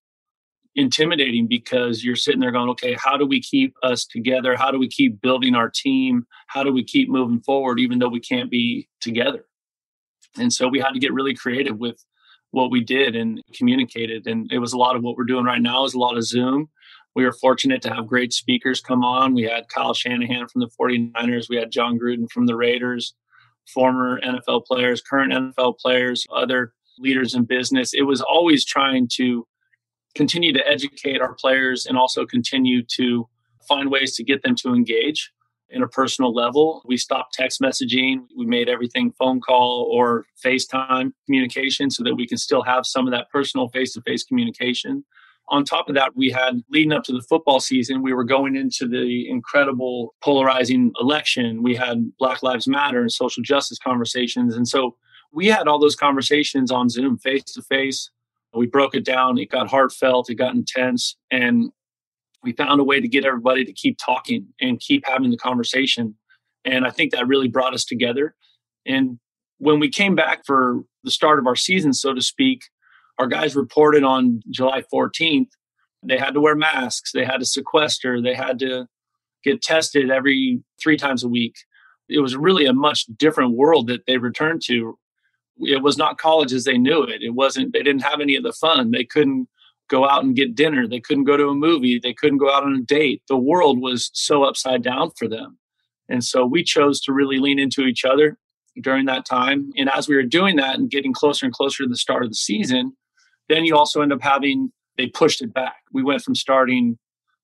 intimidating 0.75 1.47
because 1.47 2.03
you're 2.03 2.15
sitting 2.15 2.39
there 2.39 2.51
going, 2.51 2.69
okay, 2.69 2.95
how 2.97 3.17
do 3.17 3.25
we 3.25 3.41
keep 3.41 3.75
us 3.83 4.05
together? 4.05 4.55
How 4.55 4.71
do 4.71 4.79
we 4.79 4.87
keep 4.87 5.21
building 5.21 5.55
our 5.55 5.69
team? 5.69 6.25
How 6.47 6.63
do 6.63 6.71
we 6.71 6.83
keep 6.83 7.09
moving 7.09 7.41
forward, 7.41 7.79
even 7.79 7.99
though 7.99 8.09
we 8.09 8.19
can't 8.19 8.51
be 8.51 8.87
together? 9.01 9.45
And 10.37 10.53
so 10.53 10.67
we 10.67 10.79
had 10.79 10.91
to 10.91 10.99
get 10.99 11.13
really 11.13 11.33
creative 11.33 11.77
with 11.77 12.03
what 12.51 12.71
we 12.71 12.83
did 12.83 13.15
and 13.15 13.41
communicated. 13.53 14.27
And 14.27 14.51
it 14.51 14.59
was 14.59 14.73
a 14.73 14.77
lot 14.77 14.95
of 14.95 15.03
what 15.03 15.17
we're 15.17 15.23
doing 15.23 15.45
right 15.45 15.61
now 15.61 15.85
is 15.85 15.93
a 15.93 15.99
lot 15.99 16.17
of 16.17 16.23
Zoom. 16.23 16.69
We 17.15 17.25
were 17.25 17.33
fortunate 17.33 17.81
to 17.83 17.93
have 17.93 18.07
great 18.07 18.33
speakers 18.33 18.79
come 18.79 19.03
on. 19.03 19.33
We 19.33 19.43
had 19.43 19.67
Kyle 19.69 19.93
Shanahan 19.93 20.47
from 20.47 20.61
the 20.61 20.69
49ers. 20.79 21.49
We 21.49 21.57
had 21.57 21.71
Jon 21.71 21.99
Gruden 21.99 22.29
from 22.31 22.45
the 22.45 22.55
Raiders, 22.55 23.15
former 23.73 24.21
NFL 24.21 24.65
players, 24.65 25.01
current 25.01 25.33
NFL 25.33 25.79
players, 25.79 26.25
other 26.33 26.73
leaders 26.99 27.33
in 27.33 27.45
business. 27.45 27.93
It 27.93 28.03
was 28.03 28.21
always 28.21 28.63
trying 28.63 29.09
to 29.13 29.47
continue 30.15 30.53
to 30.53 30.67
educate 30.67 31.21
our 31.21 31.33
players 31.33 31.85
and 31.85 31.97
also 31.97 32.25
continue 32.25 32.83
to 32.83 33.27
find 33.67 33.91
ways 33.91 34.15
to 34.15 34.23
get 34.23 34.41
them 34.43 34.55
to 34.55 34.73
engage 34.73 35.31
in 35.69 35.83
a 35.83 35.87
personal 35.87 36.33
level. 36.33 36.81
We 36.85 36.97
stopped 36.97 37.33
text 37.33 37.61
messaging. 37.61 38.25
We 38.35 38.45
made 38.45 38.69
everything 38.69 39.11
phone 39.11 39.39
call 39.39 39.89
or 39.91 40.25
FaceTime 40.43 41.11
communication 41.25 41.91
so 41.91 42.03
that 42.03 42.15
we 42.15 42.27
can 42.27 42.37
still 42.37 42.63
have 42.63 42.85
some 42.85 43.07
of 43.07 43.11
that 43.11 43.29
personal 43.29 43.69
face 43.69 43.93
to 43.93 44.01
face 44.01 44.23
communication. 44.23 45.05
On 45.49 45.63
top 45.63 45.89
of 45.89 45.95
that, 45.95 46.15
we 46.15 46.29
had 46.29 46.63
leading 46.69 46.91
up 46.91 47.03
to 47.03 47.11
the 47.11 47.23
football 47.27 47.59
season, 47.59 48.03
we 48.03 48.13
were 48.13 48.23
going 48.23 48.55
into 48.55 48.87
the 48.87 49.27
incredible 49.29 50.13
polarizing 50.21 50.91
election. 50.99 51.63
We 51.63 51.75
had 51.75 52.11
Black 52.19 52.43
Lives 52.43 52.67
Matter 52.67 53.01
and 53.01 53.11
social 53.11 53.41
justice 53.41 53.79
conversations. 53.79 54.55
And 54.55 54.67
so 54.67 54.95
we 55.31 55.47
had 55.47 55.67
all 55.67 55.79
those 55.79 55.95
conversations 55.95 56.71
on 56.71 56.89
Zoom, 56.89 57.17
face 57.17 57.43
to 57.43 57.63
face, 57.63 58.11
we 58.53 58.67
broke 58.67 58.95
it 58.95 59.05
down. 59.05 59.37
It 59.37 59.49
got 59.49 59.67
heartfelt, 59.67 60.29
it 60.29 60.35
got 60.35 60.55
intense, 60.55 61.15
and 61.31 61.71
we 62.43 62.53
found 62.53 62.79
a 62.79 62.83
way 62.83 62.99
to 62.99 63.07
get 63.07 63.25
everybody 63.25 63.65
to 63.65 63.73
keep 63.73 63.97
talking 64.03 64.47
and 64.61 64.79
keep 64.79 65.03
having 65.05 65.29
the 65.29 65.37
conversation. 65.37 66.15
And 66.65 66.85
I 66.85 66.89
think 66.89 67.11
that 67.11 67.27
really 67.27 67.47
brought 67.47 67.73
us 67.73 67.85
together. 67.85 68.35
And 68.85 69.19
when 69.57 69.79
we 69.79 69.89
came 69.89 70.15
back 70.15 70.45
for 70.45 70.81
the 71.03 71.11
start 71.11 71.39
of 71.39 71.47
our 71.47 71.55
season, 71.55 71.93
so 71.93 72.13
to 72.13 72.21
speak, 72.21 72.63
our 73.19 73.27
guys 73.27 73.55
reported 73.55 74.03
on 74.03 74.41
July 74.49 74.83
14th. 74.91 75.49
They 76.01 76.17
had 76.17 76.33
to 76.33 76.41
wear 76.41 76.55
masks, 76.55 77.11
they 77.11 77.25
had 77.25 77.39
to 77.39 77.45
sequester, 77.45 78.21
they 78.21 78.33
had 78.33 78.57
to 78.59 78.87
get 79.43 79.61
tested 79.61 80.09
every 80.09 80.63
three 80.81 80.95
times 80.95 81.23
a 81.23 81.27
week. 81.27 81.55
It 82.07 82.19
was 82.19 82.37
really 82.37 82.65
a 82.65 82.73
much 82.73 83.05
different 83.17 83.57
world 83.57 83.87
that 83.87 84.05
they 84.07 84.17
returned 84.17 84.61
to 84.67 84.97
it 85.61 85.83
was 85.83 85.97
not 85.97 86.17
college 86.17 86.53
as 86.53 86.63
they 86.63 86.77
knew 86.77 87.03
it. 87.03 87.21
It 87.21 87.31
wasn't, 87.31 87.73
they 87.73 87.83
didn't 87.83 88.03
have 88.03 88.21
any 88.21 88.35
of 88.35 88.43
the 88.43 88.53
fun. 88.53 88.91
They 88.91 89.03
couldn't 89.03 89.47
go 89.89 90.07
out 90.07 90.23
and 90.23 90.35
get 90.35 90.55
dinner. 90.55 90.87
They 90.87 90.99
couldn't 90.99 91.23
go 91.25 91.35
to 91.35 91.49
a 91.49 91.55
movie. 91.55 91.99
They 91.99 92.13
couldn't 92.13 92.37
go 92.37 92.53
out 92.53 92.63
on 92.63 92.75
a 92.75 92.81
date. 92.81 93.23
The 93.27 93.37
world 93.37 93.81
was 93.81 94.11
so 94.13 94.43
upside 94.43 94.83
down 94.83 95.11
for 95.17 95.27
them. 95.27 95.57
And 96.07 96.23
so 96.23 96.45
we 96.45 96.63
chose 96.63 97.01
to 97.01 97.13
really 97.13 97.39
lean 97.39 97.59
into 97.59 97.83
each 97.83 98.05
other 98.05 98.37
during 98.81 99.05
that 99.05 99.25
time. 99.25 99.71
And 99.77 99.89
as 99.89 100.07
we 100.07 100.15
were 100.15 100.23
doing 100.23 100.55
that 100.57 100.77
and 100.77 100.89
getting 100.89 101.13
closer 101.13 101.45
and 101.45 101.53
closer 101.53 101.83
to 101.83 101.89
the 101.89 101.97
start 101.97 102.23
of 102.23 102.29
the 102.29 102.35
season, 102.35 102.95
then 103.47 103.65
you 103.65 103.75
also 103.75 104.01
end 104.01 104.13
up 104.13 104.21
having, 104.21 104.71
they 104.97 105.07
pushed 105.07 105.41
it 105.41 105.53
back. 105.53 105.77
We 105.91 106.03
went 106.03 106.21
from 106.21 106.35
starting 106.35 106.97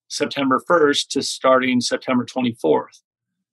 September 0.08 0.62
1st 0.70 1.08
to 1.10 1.24
starting 1.24 1.82
September 1.82 2.26
24th. 2.26 3.02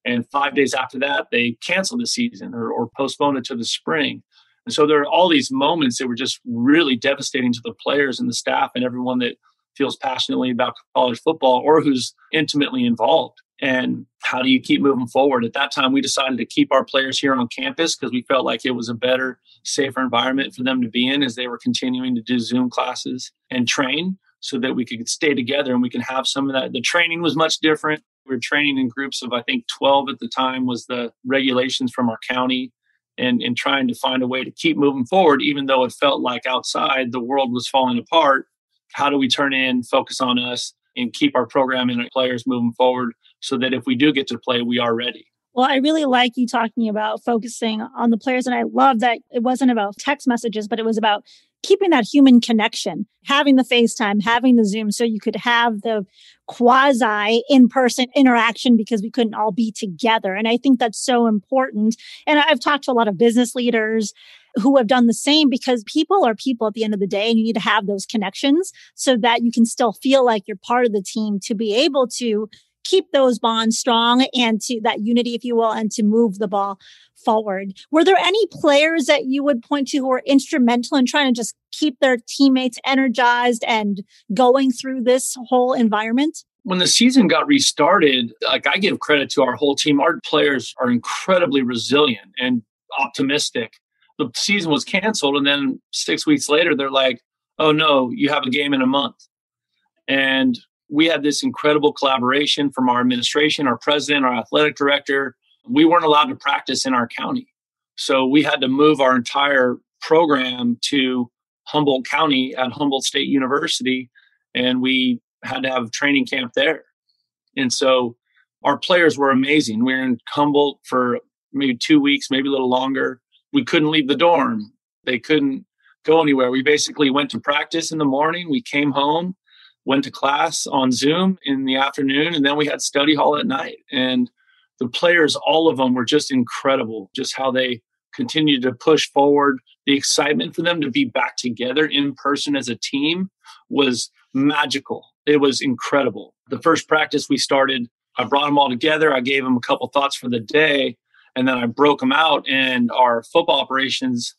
And 0.04 0.28
five 0.30 0.54
days 0.54 0.74
after 0.74 0.98
that, 0.98 1.28
they 1.30 1.56
canceled 1.60 2.00
the 2.00 2.06
season 2.06 2.54
or, 2.54 2.70
or 2.70 2.88
postponed 2.96 3.38
it 3.38 3.44
to 3.44 3.56
the 3.56 3.64
spring. 3.64 4.22
And 4.66 4.72
so 4.72 4.86
there 4.86 5.00
are 5.00 5.06
all 5.06 5.28
these 5.28 5.50
moments 5.50 5.98
that 5.98 6.06
were 6.06 6.14
just 6.14 6.40
really 6.46 6.96
devastating 6.96 7.52
to 7.52 7.60
the 7.64 7.74
players 7.74 8.20
and 8.20 8.28
the 8.28 8.34
staff 8.34 8.70
and 8.74 8.84
everyone 8.84 9.18
that 9.18 9.36
feels 9.76 9.96
passionately 9.96 10.50
about 10.50 10.74
college 10.94 11.20
football 11.20 11.62
or 11.64 11.80
who's 11.80 12.14
intimately 12.32 12.84
involved. 12.84 13.38
And 13.60 14.06
how 14.22 14.42
do 14.42 14.48
you 14.48 14.60
keep 14.60 14.82
moving 14.82 15.06
forward? 15.06 15.44
At 15.44 15.52
that 15.52 15.72
time, 15.72 15.92
we 15.92 16.00
decided 16.00 16.36
to 16.38 16.44
keep 16.44 16.72
our 16.72 16.84
players 16.84 17.18
here 17.18 17.32
on 17.34 17.46
campus 17.48 17.94
because 17.94 18.12
we 18.12 18.22
felt 18.22 18.44
like 18.44 18.64
it 18.64 18.72
was 18.72 18.88
a 18.88 18.94
better, 18.94 19.38
safer 19.64 20.00
environment 20.00 20.54
for 20.54 20.64
them 20.64 20.82
to 20.82 20.88
be 20.88 21.08
in 21.08 21.22
as 21.22 21.36
they 21.36 21.46
were 21.46 21.58
continuing 21.58 22.14
to 22.16 22.22
do 22.22 22.40
Zoom 22.40 22.70
classes 22.70 23.30
and 23.50 23.68
train 23.68 24.18
so 24.40 24.58
that 24.58 24.74
we 24.74 24.84
could 24.84 25.08
stay 25.08 25.32
together 25.32 25.72
and 25.72 25.80
we 25.80 25.90
can 25.90 26.00
have 26.00 26.26
some 26.26 26.50
of 26.50 26.54
that. 26.54 26.72
The 26.72 26.80
training 26.80 27.22
was 27.22 27.36
much 27.36 27.60
different. 27.60 28.02
We 28.26 28.34
were 28.34 28.40
training 28.42 28.78
in 28.78 28.88
groups 28.88 29.22
of, 29.22 29.32
I 29.32 29.42
think, 29.42 29.64
12 29.78 30.08
at 30.08 30.18
the 30.18 30.28
time 30.28 30.66
was 30.66 30.86
the 30.86 31.12
regulations 31.24 31.92
from 31.92 32.10
our 32.10 32.18
county 32.28 32.72
and, 33.18 33.42
and 33.42 33.56
trying 33.56 33.88
to 33.88 33.94
find 33.94 34.22
a 34.22 34.26
way 34.26 34.44
to 34.44 34.50
keep 34.50 34.76
moving 34.76 35.04
forward, 35.04 35.42
even 35.42 35.66
though 35.66 35.84
it 35.84 35.92
felt 35.92 36.20
like 36.20 36.46
outside 36.46 37.12
the 37.12 37.20
world 37.20 37.52
was 37.52 37.68
falling 37.68 37.98
apart. 37.98 38.46
How 38.92 39.10
do 39.10 39.16
we 39.16 39.28
turn 39.28 39.52
in, 39.52 39.82
focus 39.82 40.20
on 40.20 40.38
us, 40.38 40.74
and 40.96 41.12
keep 41.12 41.34
our 41.34 41.46
program 41.46 41.88
and 41.88 42.00
our 42.00 42.08
players 42.12 42.46
moving 42.46 42.72
forward 42.72 43.12
so 43.40 43.58
that 43.58 43.72
if 43.72 43.84
we 43.86 43.94
do 43.94 44.12
get 44.12 44.26
to 44.28 44.38
play, 44.38 44.62
we 44.62 44.78
are 44.78 44.94
ready. 44.94 45.26
Well, 45.54 45.68
I 45.68 45.76
really 45.76 46.06
like 46.06 46.36
you 46.36 46.46
talking 46.46 46.88
about 46.88 47.22
focusing 47.22 47.82
on 47.82 48.10
the 48.10 48.16
players. 48.16 48.46
And 48.46 48.54
I 48.54 48.62
love 48.62 49.00
that 49.00 49.18
it 49.30 49.42
wasn't 49.42 49.70
about 49.70 49.98
text 49.98 50.26
messages, 50.26 50.66
but 50.66 50.78
it 50.78 50.84
was 50.84 50.96
about 50.96 51.24
keeping 51.62 51.90
that 51.90 52.04
human 52.04 52.40
connection, 52.40 53.06
having 53.24 53.56
the 53.56 53.62
FaceTime, 53.62 54.22
having 54.22 54.56
the 54.56 54.64
Zoom 54.64 54.90
so 54.90 55.04
you 55.04 55.20
could 55.20 55.36
have 55.36 55.82
the 55.82 56.04
quasi 56.48 57.42
in 57.48 57.68
person 57.68 58.06
interaction 58.14 58.76
because 58.76 59.02
we 59.02 59.10
couldn't 59.10 59.34
all 59.34 59.52
be 59.52 59.72
together. 59.72 60.34
And 60.34 60.48
I 60.48 60.56
think 60.56 60.78
that's 60.78 60.98
so 60.98 61.26
important. 61.26 61.96
And 62.26 62.38
I've 62.38 62.60
talked 62.60 62.84
to 62.84 62.90
a 62.90 62.94
lot 62.94 63.08
of 63.08 63.18
business 63.18 63.54
leaders 63.54 64.12
who 64.56 64.76
have 64.76 64.86
done 64.86 65.06
the 65.06 65.14
same 65.14 65.48
because 65.48 65.84
people 65.84 66.24
are 66.24 66.34
people 66.34 66.66
at 66.66 66.74
the 66.74 66.84
end 66.84 66.94
of 66.94 67.00
the 67.00 67.06
day 67.06 67.30
and 67.30 67.38
you 67.38 67.44
need 67.44 67.54
to 67.54 67.60
have 67.60 67.86
those 67.86 68.04
connections 68.04 68.72
so 68.94 69.16
that 69.16 69.42
you 69.42 69.50
can 69.50 69.64
still 69.64 69.92
feel 69.92 70.24
like 70.24 70.46
you're 70.46 70.56
part 70.56 70.84
of 70.84 70.92
the 70.92 71.02
team 71.02 71.38
to 71.40 71.54
be 71.54 71.74
able 71.74 72.06
to 72.06 72.48
keep 72.84 73.12
those 73.12 73.38
bonds 73.38 73.78
strong 73.78 74.26
and 74.34 74.60
to 74.62 74.80
that 74.82 75.00
unity, 75.00 75.34
if 75.34 75.44
you 75.44 75.56
will, 75.56 75.72
and 75.72 75.90
to 75.92 76.02
move 76.02 76.38
the 76.38 76.48
ball 76.48 76.78
forward. 77.24 77.72
Were 77.90 78.04
there 78.04 78.18
any 78.18 78.46
players 78.48 79.06
that 79.06 79.26
you 79.26 79.42
would 79.44 79.62
point 79.62 79.88
to 79.88 79.98
who 79.98 80.08
were 80.08 80.22
instrumental 80.26 80.96
in 80.96 81.06
trying 81.06 81.32
to 81.32 81.38
just 81.38 81.54
keep 81.70 81.98
their 82.00 82.18
teammates 82.28 82.78
energized 82.84 83.64
and 83.66 84.02
going 84.34 84.70
through 84.72 85.02
this 85.02 85.36
whole 85.48 85.72
environment? 85.72 86.38
When 86.64 86.78
the 86.78 86.86
season 86.86 87.28
got 87.28 87.46
restarted, 87.46 88.32
like 88.42 88.66
I 88.66 88.76
give 88.76 89.00
credit 89.00 89.30
to 89.30 89.42
our 89.42 89.54
whole 89.54 89.74
team. 89.74 90.00
Our 90.00 90.20
players 90.24 90.74
are 90.80 90.90
incredibly 90.90 91.62
resilient 91.62 92.30
and 92.38 92.62
optimistic. 92.98 93.74
The 94.18 94.30
season 94.36 94.70
was 94.70 94.84
canceled, 94.84 95.36
and 95.36 95.46
then 95.46 95.80
six 95.92 96.26
weeks 96.26 96.48
later, 96.48 96.76
they're 96.76 96.90
like, 96.90 97.20
oh 97.58 97.72
no, 97.72 98.10
you 98.10 98.28
have 98.28 98.44
a 98.44 98.50
game 98.50 98.74
in 98.74 98.82
a 98.82 98.86
month. 98.86 99.16
And 100.06 100.58
we 100.92 101.06
had 101.06 101.22
this 101.22 101.42
incredible 101.42 101.92
collaboration 101.92 102.70
from 102.70 102.90
our 102.90 103.00
administration, 103.00 103.66
our 103.66 103.78
president, 103.78 104.26
our 104.26 104.34
athletic 104.34 104.76
director. 104.76 105.34
We 105.66 105.86
weren't 105.86 106.04
allowed 106.04 106.26
to 106.26 106.36
practice 106.36 106.84
in 106.84 106.92
our 106.92 107.08
county. 107.08 107.48
So 107.96 108.26
we 108.26 108.42
had 108.42 108.60
to 108.60 108.68
move 108.68 109.00
our 109.00 109.16
entire 109.16 109.76
program 110.02 110.76
to 110.82 111.30
Humboldt 111.64 112.06
County 112.06 112.54
at 112.54 112.72
Humboldt 112.72 113.04
State 113.04 113.28
University, 113.28 114.10
and 114.54 114.82
we 114.82 115.20
had 115.42 115.62
to 115.62 115.70
have 115.70 115.90
training 115.92 116.26
camp 116.26 116.52
there. 116.54 116.84
And 117.56 117.72
so 117.72 118.16
our 118.62 118.76
players 118.76 119.16
were 119.16 119.30
amazing. 119.30 119.84
We 119.84 119.94
were 119.94 120.02
in 120.02 120.18
Humboldt 120.28 120.80
for 120.84 121.20
maybe 121.54 121.74
two 121.74 122.00
weeks, 122.00 122.30
maybe 122.30 122.48
a 122.48 122.52
little 122.52 122.68
longer. 122.68 123.20
We 123.52 123.64
couldn't 123.64 123.90
leave 123.90 124.08
the 124.08 124.16
dorm. 124.16 124.72
They 125.04 125.18
couldn't 125.18 125.64
go 126.04 126.20
anywhere. 126.20 126.50
We 126.50 126.62
basically 126.62 127.08
went 127.08 127.30
to 127.30 127.40
practice 127.40 127.92
in 127.92 127.98
the 127.98 128.04
morning. 128.04 128.50
We 128.50 128.60
came 128.60 128.90
home 128.90 129.36
went 129.84 130.04
to 130.04 130.10
class 130.10 130.66
on 130.66 130.92
Zoom 130.92 131.38
in 131.44 131.64
the 131.64 131.76
afternoon, 131.76 132.34
and 132.34 132.44
then 132.44 132.56
we 132.56 132.66
had 132.66 132.80
study 132.80 133.14
hall 133.14 133.36
at 133.36 133.46
night. 133.46 133.78
And 133.90 134.30
the 134.78 134.88
players, 134.88 135.36
all 135.36 135.68
of 135.68 135.76
them, 135.76 135.94
were 135.94 136.04
just 136.04 136.30
incredible. 136.30 137.10
Just 137.14 137.36
how 137.36 137.50
they 137.50 137.82
continued 138.14 138.62
to 138.62 138.72
push 138.72 139.10
forward. 139.10 139.58
The 139.86 139.96
excitement 139.96 140.54
for 140.54 140.62
them 140.62 140.80
to 140.80 140.90
be 140.90 141.04
back 141.04 141.36
together 141.36 141.84
in 141.84 142.14
person 142.14 142.54
as 142.54 142.68
a 142.68 142.76
team 142.76 143.30
was 143.68 144.10
magical. 144.34 145.04
It 145.26 145.40
was 145.40 145.60
incredible. 145.60 146.34
The 146.48 146.60
first 146.60 146.88
practice 146.88 147.28
we 147.28 147.38
started, 147.38 147.88
I 148.18 148.24
brought 148.24 148.46
them 148.46 148.58
all 148.58 148.68
together. 148.68 149.12
I 149.12 149.20
gave 149.20 149.44
them 149.44 149.56
a 149.56 149.60
couple 149.60 149.88
thoughts 149.88 150.16
for 150.16 150.28
the 150.28 150.40
day, 150.40 150.96
and 151.34 151.48
then 151.48 151.58
I 151.58 151.66
broke 151.66 152.00
them 152.00 152.12
out. 152.12 152.48
And 152.48 152.90
our 152.92 153.22
football 153.24 153.60
operations 153.60 154.36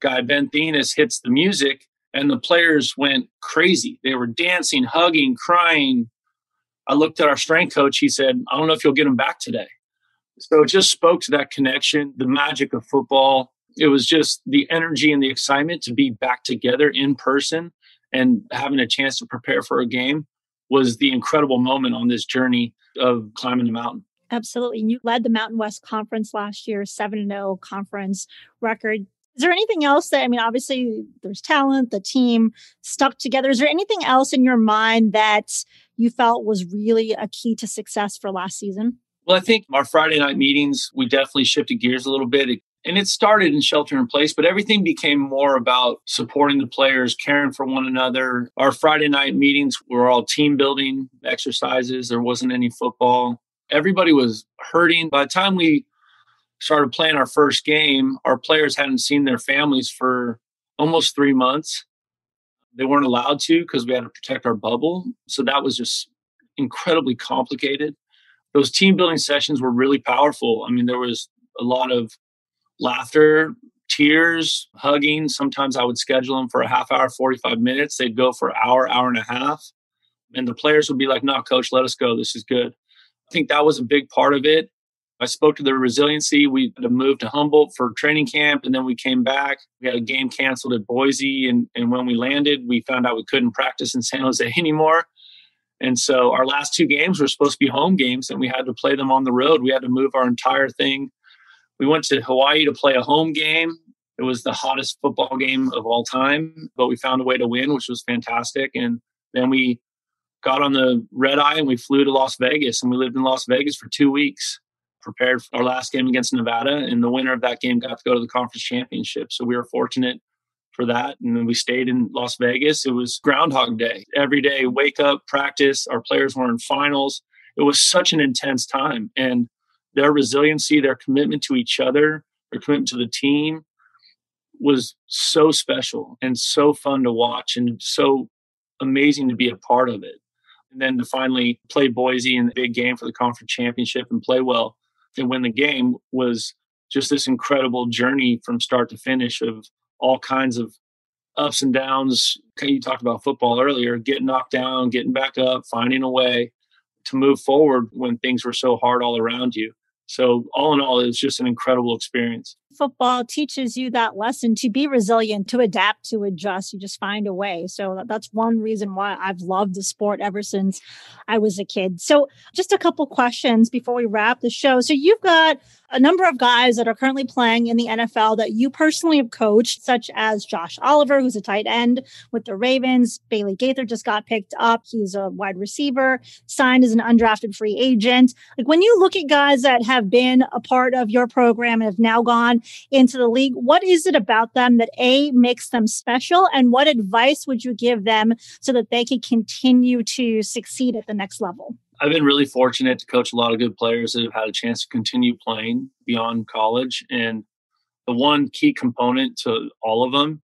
guy, 0.00 0.20
Ben 0.20 0.48
Thenis, 0.48 0.96
hits 0.96 1.20
the 1.20 1.30
music 1.30 1.86
and 2.14 2.30
the 2.30 2.38
players 2.38 2.94
went 2.96 3.28
crazy. 3.40 3.98
They 4.04 4.14
were 4.14 4.26
dancing, 4.26 4.84
hugging, 4.84 5.34
crying. 5.34 6.10
I 6.88 6.94
looked 6.94 7.20
at 7.20 7.28
our 7.28 7.36
strength 7.36 7.74
coach. 7.74 7.98
He 7.98 8.08
said, 8.08 8.42
I 8.50 8.56
don't 8.56 8.66
know 8.66 8.74
if 8.74 8.84
you'll 8.84 8.92
get 8.92 9.04
them 9.04 9.16
back 9.16 9.38
today. 9.38 9.68
So 10.38 10.62
it 10.62 10.68
just 10.68 10.90
spoke 10.90 11.20
to 11.22 11.30
that 11.32 11.50
connection, 11.50 12.14
the 12.16 12.26
magic 12.26 12.72
of 12.72 12.84
football. 12.86 13.52
It 13.76 13.88
was 13.88 14.06
just 14.06 14.42
the 14.46 14.68
energy 14.70 15.12
and 15.12 15.22
the 15.22 15.30
excitement 15.30 15.82
to 15.82 15.94
be 15.94 16.10
back 16.10 16.44
together 16.44 16.90
in 16.90 17.14
person 17.14 17.72
and 18.12 18.42
having 18.50 18.78
a 18.78 18.86
chance 18.86 19.18
to 19.18 19.26
prepare 19.26 19.62
for 19.62 19.80
a 19.80 19.86
game 19.86 20.26
was 20.68 20.98
the 20.98 21.12
incredible 21.12 21.58
moment 21.58 21.94
on 21.94 22.08
this 22.08 22.24
journey 22.24 22.74
of 22.98 23.30
climbing 23.34 23.66
the 23.66 23.72
mountain. 23.72 24.04
Absolutely. 24.30 24.80
And 24.80 24.90
you 24.90 24.98
led 25.02 25.22
the 25.22 25.30
Mountain 25.30 25.58
West 25.58 25.82
Conference 25.82 26.32
last 26.32 26.66
year, 26.66 26.86
7 26.86 27.28
0 27.28 27.58
conference 27.60 28.26
record. 28.60 29.06
Is 29.36 29.42
there 29.42 29.50
anything 29.50 29.84
else 29.84 30.10
that, 30.10 30.22
I 30.22 30.28
mean, 30.28 30.40
obviously 30.40 31.04
there's 31.22 31.40
talent, 31.40 31.90
the 31.90 32.00
team 32.00 32.52
stuck 32.82 33.18
together. 33.18 33.48
Is 33.48 33.58
there 33.58 33.68
anything 33.68 34.04
else 34.04 34.32
in 34.32 34.44
your 34.44 34.58
mind 34.58 35.12
that 35.14 35.50
you 35.96 36.10
felt 36.10 36.44
was 36.44 36.66
really 36.72 37.12
a 37.12 37.28
key 37.28 37.54
to 37.56 37.66
success 37.66 38.18
for 38.18 38.30
last 38.30 38.58
season? 38.58 38.98
Well, 39.26 39.36
I 39.36 39.40
think 39.40 39.66
our 39.72 39.84
Friday 39.84 40.18
night 40.18 40.36
meetings, 40.36 40.90
we 40.94 41.06
definitely 41.06 41.44
shifted 41.44 41.76
gears 41.76 42.04
a 42.04 42.10
little 42.10 42.26
bit. 42.26 42.60
And 42.84 42.98
it 42.98 43.06
started 43.06 43.54
in 43.54 43.60
shelter 43.60 43.96
in 43.96 44.08
place, 44.08 44.34
but 44.34 44.44
everything 44.44 44.82
became 44.82 45.20
more 45.20 45.56
about 45.56 45.98
supporting 46.04 46.58
the 46.58 46.66
players, 46.66 47.14
caring 47.14 47.52
for 47.52 47.64
one 47.64 47.86
another. 47.86 48.50
Our 48.56 48.72
Friday 48.72 49.08
night 49.08 49.36
meetings 49.36 49.76
were 49.88 50.10
all 50.10 50.24
team 50.24 50.56
building 50.56 51.08
exercises. 51.24 52.08
There 52.08 52.20
wasn't 52.20 52.52
any 52.52 52.70
football. 52.70 53.40
Everybody 53.70 54.12
was 54.12 54.44
hurting. 54.58 55.08
By 55.08 55.22
the 55.22 55.30
time 55.30 55.54
we 55.54 55.86
started 56.62 56.92
playing 56.92 57.16
our 57.16 57.26
first 57.26 57.64
game, 57.64 58.18
our 58.24 58.38
players 58.38 58.76
hadn't 58.76 58.98
seen 58.98 59.24
their 59.24 59.38
families 59.38 59.90
for 59.90 60.38
almost 60.78 61.12
three 61.12 61.32
months. 61.32 61.84
They 62.78 62.84
weren't 62.84 63.04
allowed 63.04 63.40
to 63.40 63.62
because 63.62 63.84
we 63.84 63.94
had 63.94 64.04
to 64.04 64.10
protect 64.10 64.46
our 64.46 64.54
bubble. 64.54 65.04
So 65.26 65.42
that 65.42 65.64
was 65.64 65.76
just 65.76 66.08
incredibly 66.56 67.16
complicated. 67.16 67.96
Those 68.54 68.70
team 68.70 68.94
building 68.94 69.18
sessions 69.18 69.60
were 69.60 69.72
really 69.72 69.98
powerful. 69.98 70.64
I 70.66 70.70
mean, 70.70 70.86
there 70.86 71.00
was 71.00 71.28
a 71.58 71.64
lot 71.64 71.90
of 71.90 72.12
laughter, 72.78 73.54
tears, 73.88 74.68
hugging. 74.76 75.28
Sometimes 75.28 75.76
I 75.76 75.82
would 75.82 75.98
schedule 75.98 76.36
them 76.36 76.48
for 76.48 76.62
a 76.62 76.68
half 76.68 76.92
hour, 76.92 77.10
45 77.10 77.58
minutes. 77.58 77.96
They'd 77.96 78.16
go 78.16 78.30
for 78.30 78.50
an 78.50 78.56
hour, 78.64 78.88
hour 78.88 79.08
and 79.08 79.18
a 79.18 79.24
half. 79.24 79.64
And 80.34 80.46
the 80.46 80.54
players 80.54 80.88
would 80.88 80.98
be 80.98 81.08
like, 81.08 81.24
no, 81.24 81.42
coach, 81.42 81.72
let 81.72 81.84
us 81.84 81.96
go. 81.96 82.16
This 82.16 82.36
is 82.36 82.44
good. 82.44 82.68
I 82.68 83.32
think 83.32 83.48
that 83.48 83.64
was 83.64 83.80
a 83.80 83.84
big 83.84 84.08
part 84.10 84.34
of 84.34 84.44
it. 84.44 84.70
I 85.22 85.26
spoke 85.26 85.54
to 85.56 85.62
the 85.62 85.74
resiliency. 85.74 86.48
We 86.48 86.72
had 86.76 86.82
to 86.82 86.88
move 86.88 87.18
to 87.18 87.28
Humboldt 87.28 87.74
for 87.76 87.92
training 87.96 88.26
camp, 88.26 88.64
and 88.64 88.74
then 88.74 88.84
we 88.84 88.96
came 88.96 89.22
back. 89.22 89.58
We 89.80 89.86
had 89.86 89.96
a 89.96 90.00
game 90.00 90.28
canceled 90.28 90.72
at 90.72 90.84
Boise, 90.84 91.48
and, 91.48 91.68
and 91.76 91.92
when 91.92 92.06
we 92.06 92.16
landed, 92.16 92.66
we 92.66 92.80
found 92.88 93.06
out 93.06 93.14
we 93.14 93.24
couldn't 93.24 93.52
practice 93.52 93.94
in 93.94 94.02
San 94.02 94.22
Jose 94.22 94.52
anymore. 94.58 95.06
And 95.80 95.96
so 95.96 96.32
our 96.32 96.44
last 96.44 96.74
two 96.74 96.86
games 96.86 97.20
were 97.20 97.28
supposed 97.28 97.52
to 97.52 97.64
be 97.64 97.68
home 97.68 97.94
games, 97.94 98.30
and 98.30 98.40
we 98.40 98.48
had 98.48 98.66
to 98.66 98.74
play 98.74 98.96
them 98.96 99.12
on 99.12 99.22
the 99.22 99.30
road. 99.30 99.62
We 99.62 99.70
had 99.70 99.82
to 99.82 99.88
move 99.88 100.10
our 100.14 100.26
entire 100.26 100.68
thing. 100.68 101.12
We 101.78 101.86
went 101.86 102.02
to 102.06 102.20
Hawaii 102.20 102.64
to 102.64 102.72
play 102.72 102.94
a 102.94 103.02
home 103.02 103.32
game. 103.32 103.76
It 104.18 104.22
was 104.22 104.42
the 104.42 104.52
hottest 104.52 104.98
football 105.00 105.36
game 105.36 105.72
of 105.72 105.86
all 105.86 106.02
time, 106.02 106.68
but 106.76 106.88
we 106.88 106.96
found 106.96 107.20
a 107.20 107.24
way 107.24 107.36
to 107.36 107.46
win, 107.46 107.72
which 107.72 107.88
was 107.88 108.02
fantastic. 108.02 108.72
And 108.74 109.00
then 109.34 109.50
we 109.50 109.80
got 110.42 110.62
on 110.62 110.72
the 110.72 111.06
red 111.12 111.38
eye 111.38 111.58
and 111.58 111.68
we 111.68 111.76
flew 111.76 112.02
to 112.02 112.10
Las 112.10 112.36
Vegas, 112.40 112.82
and 112.82 112.90
we 112.90 112.96
lived 112.96 113.14
in 113.14 113.22
Las 113.22 113.44
Vegas 113.48 113.76
for 113.76 113.88
two 113.88 114.10
weeks 114.10 114.58
prepared 115.02 115.42
for 115.42 115.56
our 115.56 115.64
last 115.64 115.92
game 115.92 116.06
against 116.06 116.32
Nevada, 116.32 116.76
and 116.76 117.02
the 117.02 117.10
winner 117.10 117.32
of 117.32 117.40
that 117.42 117.60
game 117.60 117.78
got 117.78 117.98
to 117.98 118.04
go 118.04 118.14
to 118.14 118.20
the 118.20 118.28
conference 118.28 118.62
championship. 118.62 119.32
So 119.32 119.44
we 119.44 119.56
were 119.56 119.64
fortunate 119.64 120.20
for 120.72 120.86
that. 120.86 121.16
And 121.22 121.36
then 121.36 121.46
we 121.46 121.54
stayed 121.54 121.88
in 121.88 122.08
Las 122.12 122.36
Vegas. 122.40 122.86
It 122.86 122.92
was 122.92 123.20
Groundhog 123.22 123.78
Day. 123.78 124.04
Every 124.16 124.40
day, 124.40 124.66
wake 124.66 124.98
up, 125.00 125.26
practice. 125.26 125.86
Our 125.86 126.00
players 126.00 126.34
were 126.34 126.48
in 126.48 126.58
finals. 126.58 127.22
It 127.56 127.62
was 127.62 127.80
such 127.80 128.12
an 128.12 128.20
intense 128.20 128.66
time. 128.66 129.10
And 129.16 129.48
their 129.94 130.12
resiliency, 130.12 130.80
their 130.80 130.96
commitment 130.96 131.42
to 131.44 131.54
each 131.54 131.78
other, 131.78 132.24
their 132.50 132.60
commitment 132.60 132.88
to 132.88 132.96
the 132.96 133.06
team 133.06 133.64
was 134.58 134.96
so 135.06 135.50
special 135.50 136.16
and 136.22 136.38
so 136.38 136.72
fun 136.72 137.02
to 137.02 137.12
watch 137.12 137.56
and 137.56 137.80
so 137.82 138.28
amazing 138.80 139.28
to 139.28 139.36
be 139.36 139.50
a 139.50 139.56
part 139.56 139.88
of 139.88 140.02
it. 140.02 140.16
And 140.70 140.80
then 140.80 140.96
to 140.98 141.04
finally 141.04 141.60
play 141.70 141.88
Boise 141.88 142.36
in 142.36 142.46
the 142.46 142.52
big 142.54 142.72
game 142.72 142.96
for 142.96 143.04
the 143.04 143.12
conference 143.12 143.52
championship 143.52 144.06
and 144.10 144.22
play 144.22 144.40
well 144.40 144.76
and 145.18 145.30
win 145.30 145.42
the 145.42 145.50
game 145.50 145.96
was 146.10 146.54
just 146.90 147.10
this 147.10 147.26
incredible 147.26 147.86
journey 147.86 148.40
from 148.44 148.60
start 148.60 148.90
to 148.90 148.96
finish 148.96 149.40
of 149.40 149.66
all 149.98 150.18
kinds 150.18 150.58
of 150.58 150.74
ups 151.36 151.62
and 151.62 151.72
downs. 151.72 152.36
You 152.60 152.80
talked 152.80 153.02
about 153.02 153.24
football 153.24 153.60
earlier, 153.60 153.96
getting 153.96 154.26
knocked 154.26 154.50
down, 154.50 154.90
getting 154.90 155.12
back 155.12 155.38
up, 155.38 155.64
finding 155.70 156.02
a 156.02 156.10
way 156.10 156.52
to 157.06 157.16
move 157.16 157.40
forward 157.40 157.88
when 157.92 158.18
things 158.18 158.44
were 158.44 158.52
so 158.52 158.76
hard 158.76 159.02
all 159.02 159.18
around 159.18 159.54
you. 159.54 159.72
So, 160.06 160.44
all 160.54 160.74
in 160.74 160.80
all, 160.80 161.00
it 161.00 161.06
was 161.06 161.18
just 161.18 161.40
an 161.40 161.46
incredible 161.46 161.96
experience. 161.96 162.56
Football 162.76 163.24
teaches 163.24 163.76
you 163.76 163.90
that 163.90 164.16
lesson 164.16 164.54
to 164.56 164.70
be 164.70 164.86
resilient, 164.86 165.48
to 165.48 165.60
adapt, 165.60 166.08
to 166.10 166.24
adjust. 166.24 166.72
You 166.72 166.78
just 166.78 166.98
find 166.98 167.26
a 167.26 167.34
way. 167.34 167.66
So, 167.66 168.02
that's 168.06 168.28
one 168.32 168.58
reason 168.58 168.94
why 168.94 169.16
I've 169.20 169.40
loved 169.40 169.74
the 169.74 169.82
sport 169.82 170.20
ever 170.20 170.42
since 170.42 170.80
I 171.28 171.38
was 171.38 171.58
a 171.58 171.64
kid. 171.64 172.00
So, 172.00 172.28
just 172.54 172.72
a 172.72 172.78
couple 172.78 173.06
questions 173.06 173.70
before 173.70 173.94
we 173.94 174.06
wrap 174.06 174.40
the 174.40 174.50
show. 174.50 174.80
So, 174.80 174.92
you've 174.92 175.20
got 175.20 175.60
a 175.92 176.00
number 176.00 176.24
of 176.24 176.38
guys 176.38 176.76
that 176.76 176.88
are 176.88 176.94
currently 176.94 177.24
playing 177.24 177.66
in 177.66 177.76
the 177.76 177.86
NFL 177.86 178.38
that 178.38 178.52
you 178.52 178.70
personally 178.70 179.18
have 179.18 179.30
coached, 179.30 179.84
such 179.84 180.10
as 180.14 180.44
Josh 180.44 180.78
Oliver, 180.80 181.20
who's 181.20 181.36
a 181.36 181.40
tight 181.40 181.66
end 181.68 182.02
with 182.32 182.46
the 182.46 182.56
Ravens. 182.56 183.20
Bailey 183.28 183.54
Gaither 183.54 183.84
just 183.84 184.04
got 184.04 184.26
picked 184.26 184.54
up. 184.58 184.84
He's 184.90 185.14
a 185.14 185.28
wide 185.28 185.58
receiver, 185.58 186.20
signed 186.46 186.82
as 186.82 186.92
an 186.92 187.00
undrafted 187.00 187.54
free 187.54 187.76
agent. 187.78 188.34
Like 188.56 188.66
when 188.66 188.80
you 188.80 188.98
look 188.98 189.14
at 189.14 189.28
guys 189.28 189.62
that 189.62 189.84
have 189.84 190.08
been 190.08 190.44
a 190.52 190.60
part 190.60 190.94
of 190.94 191.10
your 191.10 191.26
program 191.26 191.82
and 191.82 191.84
have 191.84 191.98
now 191.98 192.22
gone 192.22 192.61
into 192.90 193.18
the 193.18 193.28
league, 193.28 193.54
what 193.54 193.82
is 193.84 194.06
it 194.06 194.14
about 194.14 194.54
them 194.54 194.78
that 194.78 194.90
A 194.98 195.30
makes 195.32 195.70
them 195.70 195.86
special? 195.86 196.48
And 196.54 196.72
what 196.72 196.88
advice 196.88 197.46
would 197.46 197.64
you 197.64 197.74
give 197.74 198.04
them 198.04 198.34
so 198.60 198.72
that 198.72 198.90
they 198.90 199.04
can 199.04 199.20
continue 199.20 200.02
to 200.04 200.42
succeed 200.42 200.96
at 200.96 201.06
the 201.06 201.14
next 201.14 201.40
level? 201.40 201.76
I've 202.00 202.10
been 202.10 202.24
really 202.24 202.46
fortunate 202.46 202.98
to 202.98 203.06
coach 203.06 203.32
a 203.32 203.36
lot 203.36 203.52
of 203.52 203.58
good 203.58 203.76
players 203.76 204.12
that 204.12 204.24
have 204.24 204.32
had 204.32 204.48
a 204.48 204.52
chance 204.52 204.82
to 204.82 204.88
continue 204.88 205.36
playing 205.36 205.90
beyond 206.04 206.48
college. 206.48 207.04
And 207.10 207.44
the 208.06 208.12
one 208.12 208.48
key 208.48 208.72
component 208.72 209.36
to 209.44 209.70
all 209.82 210.04
of 210.04 210.12
them 210.12 210.42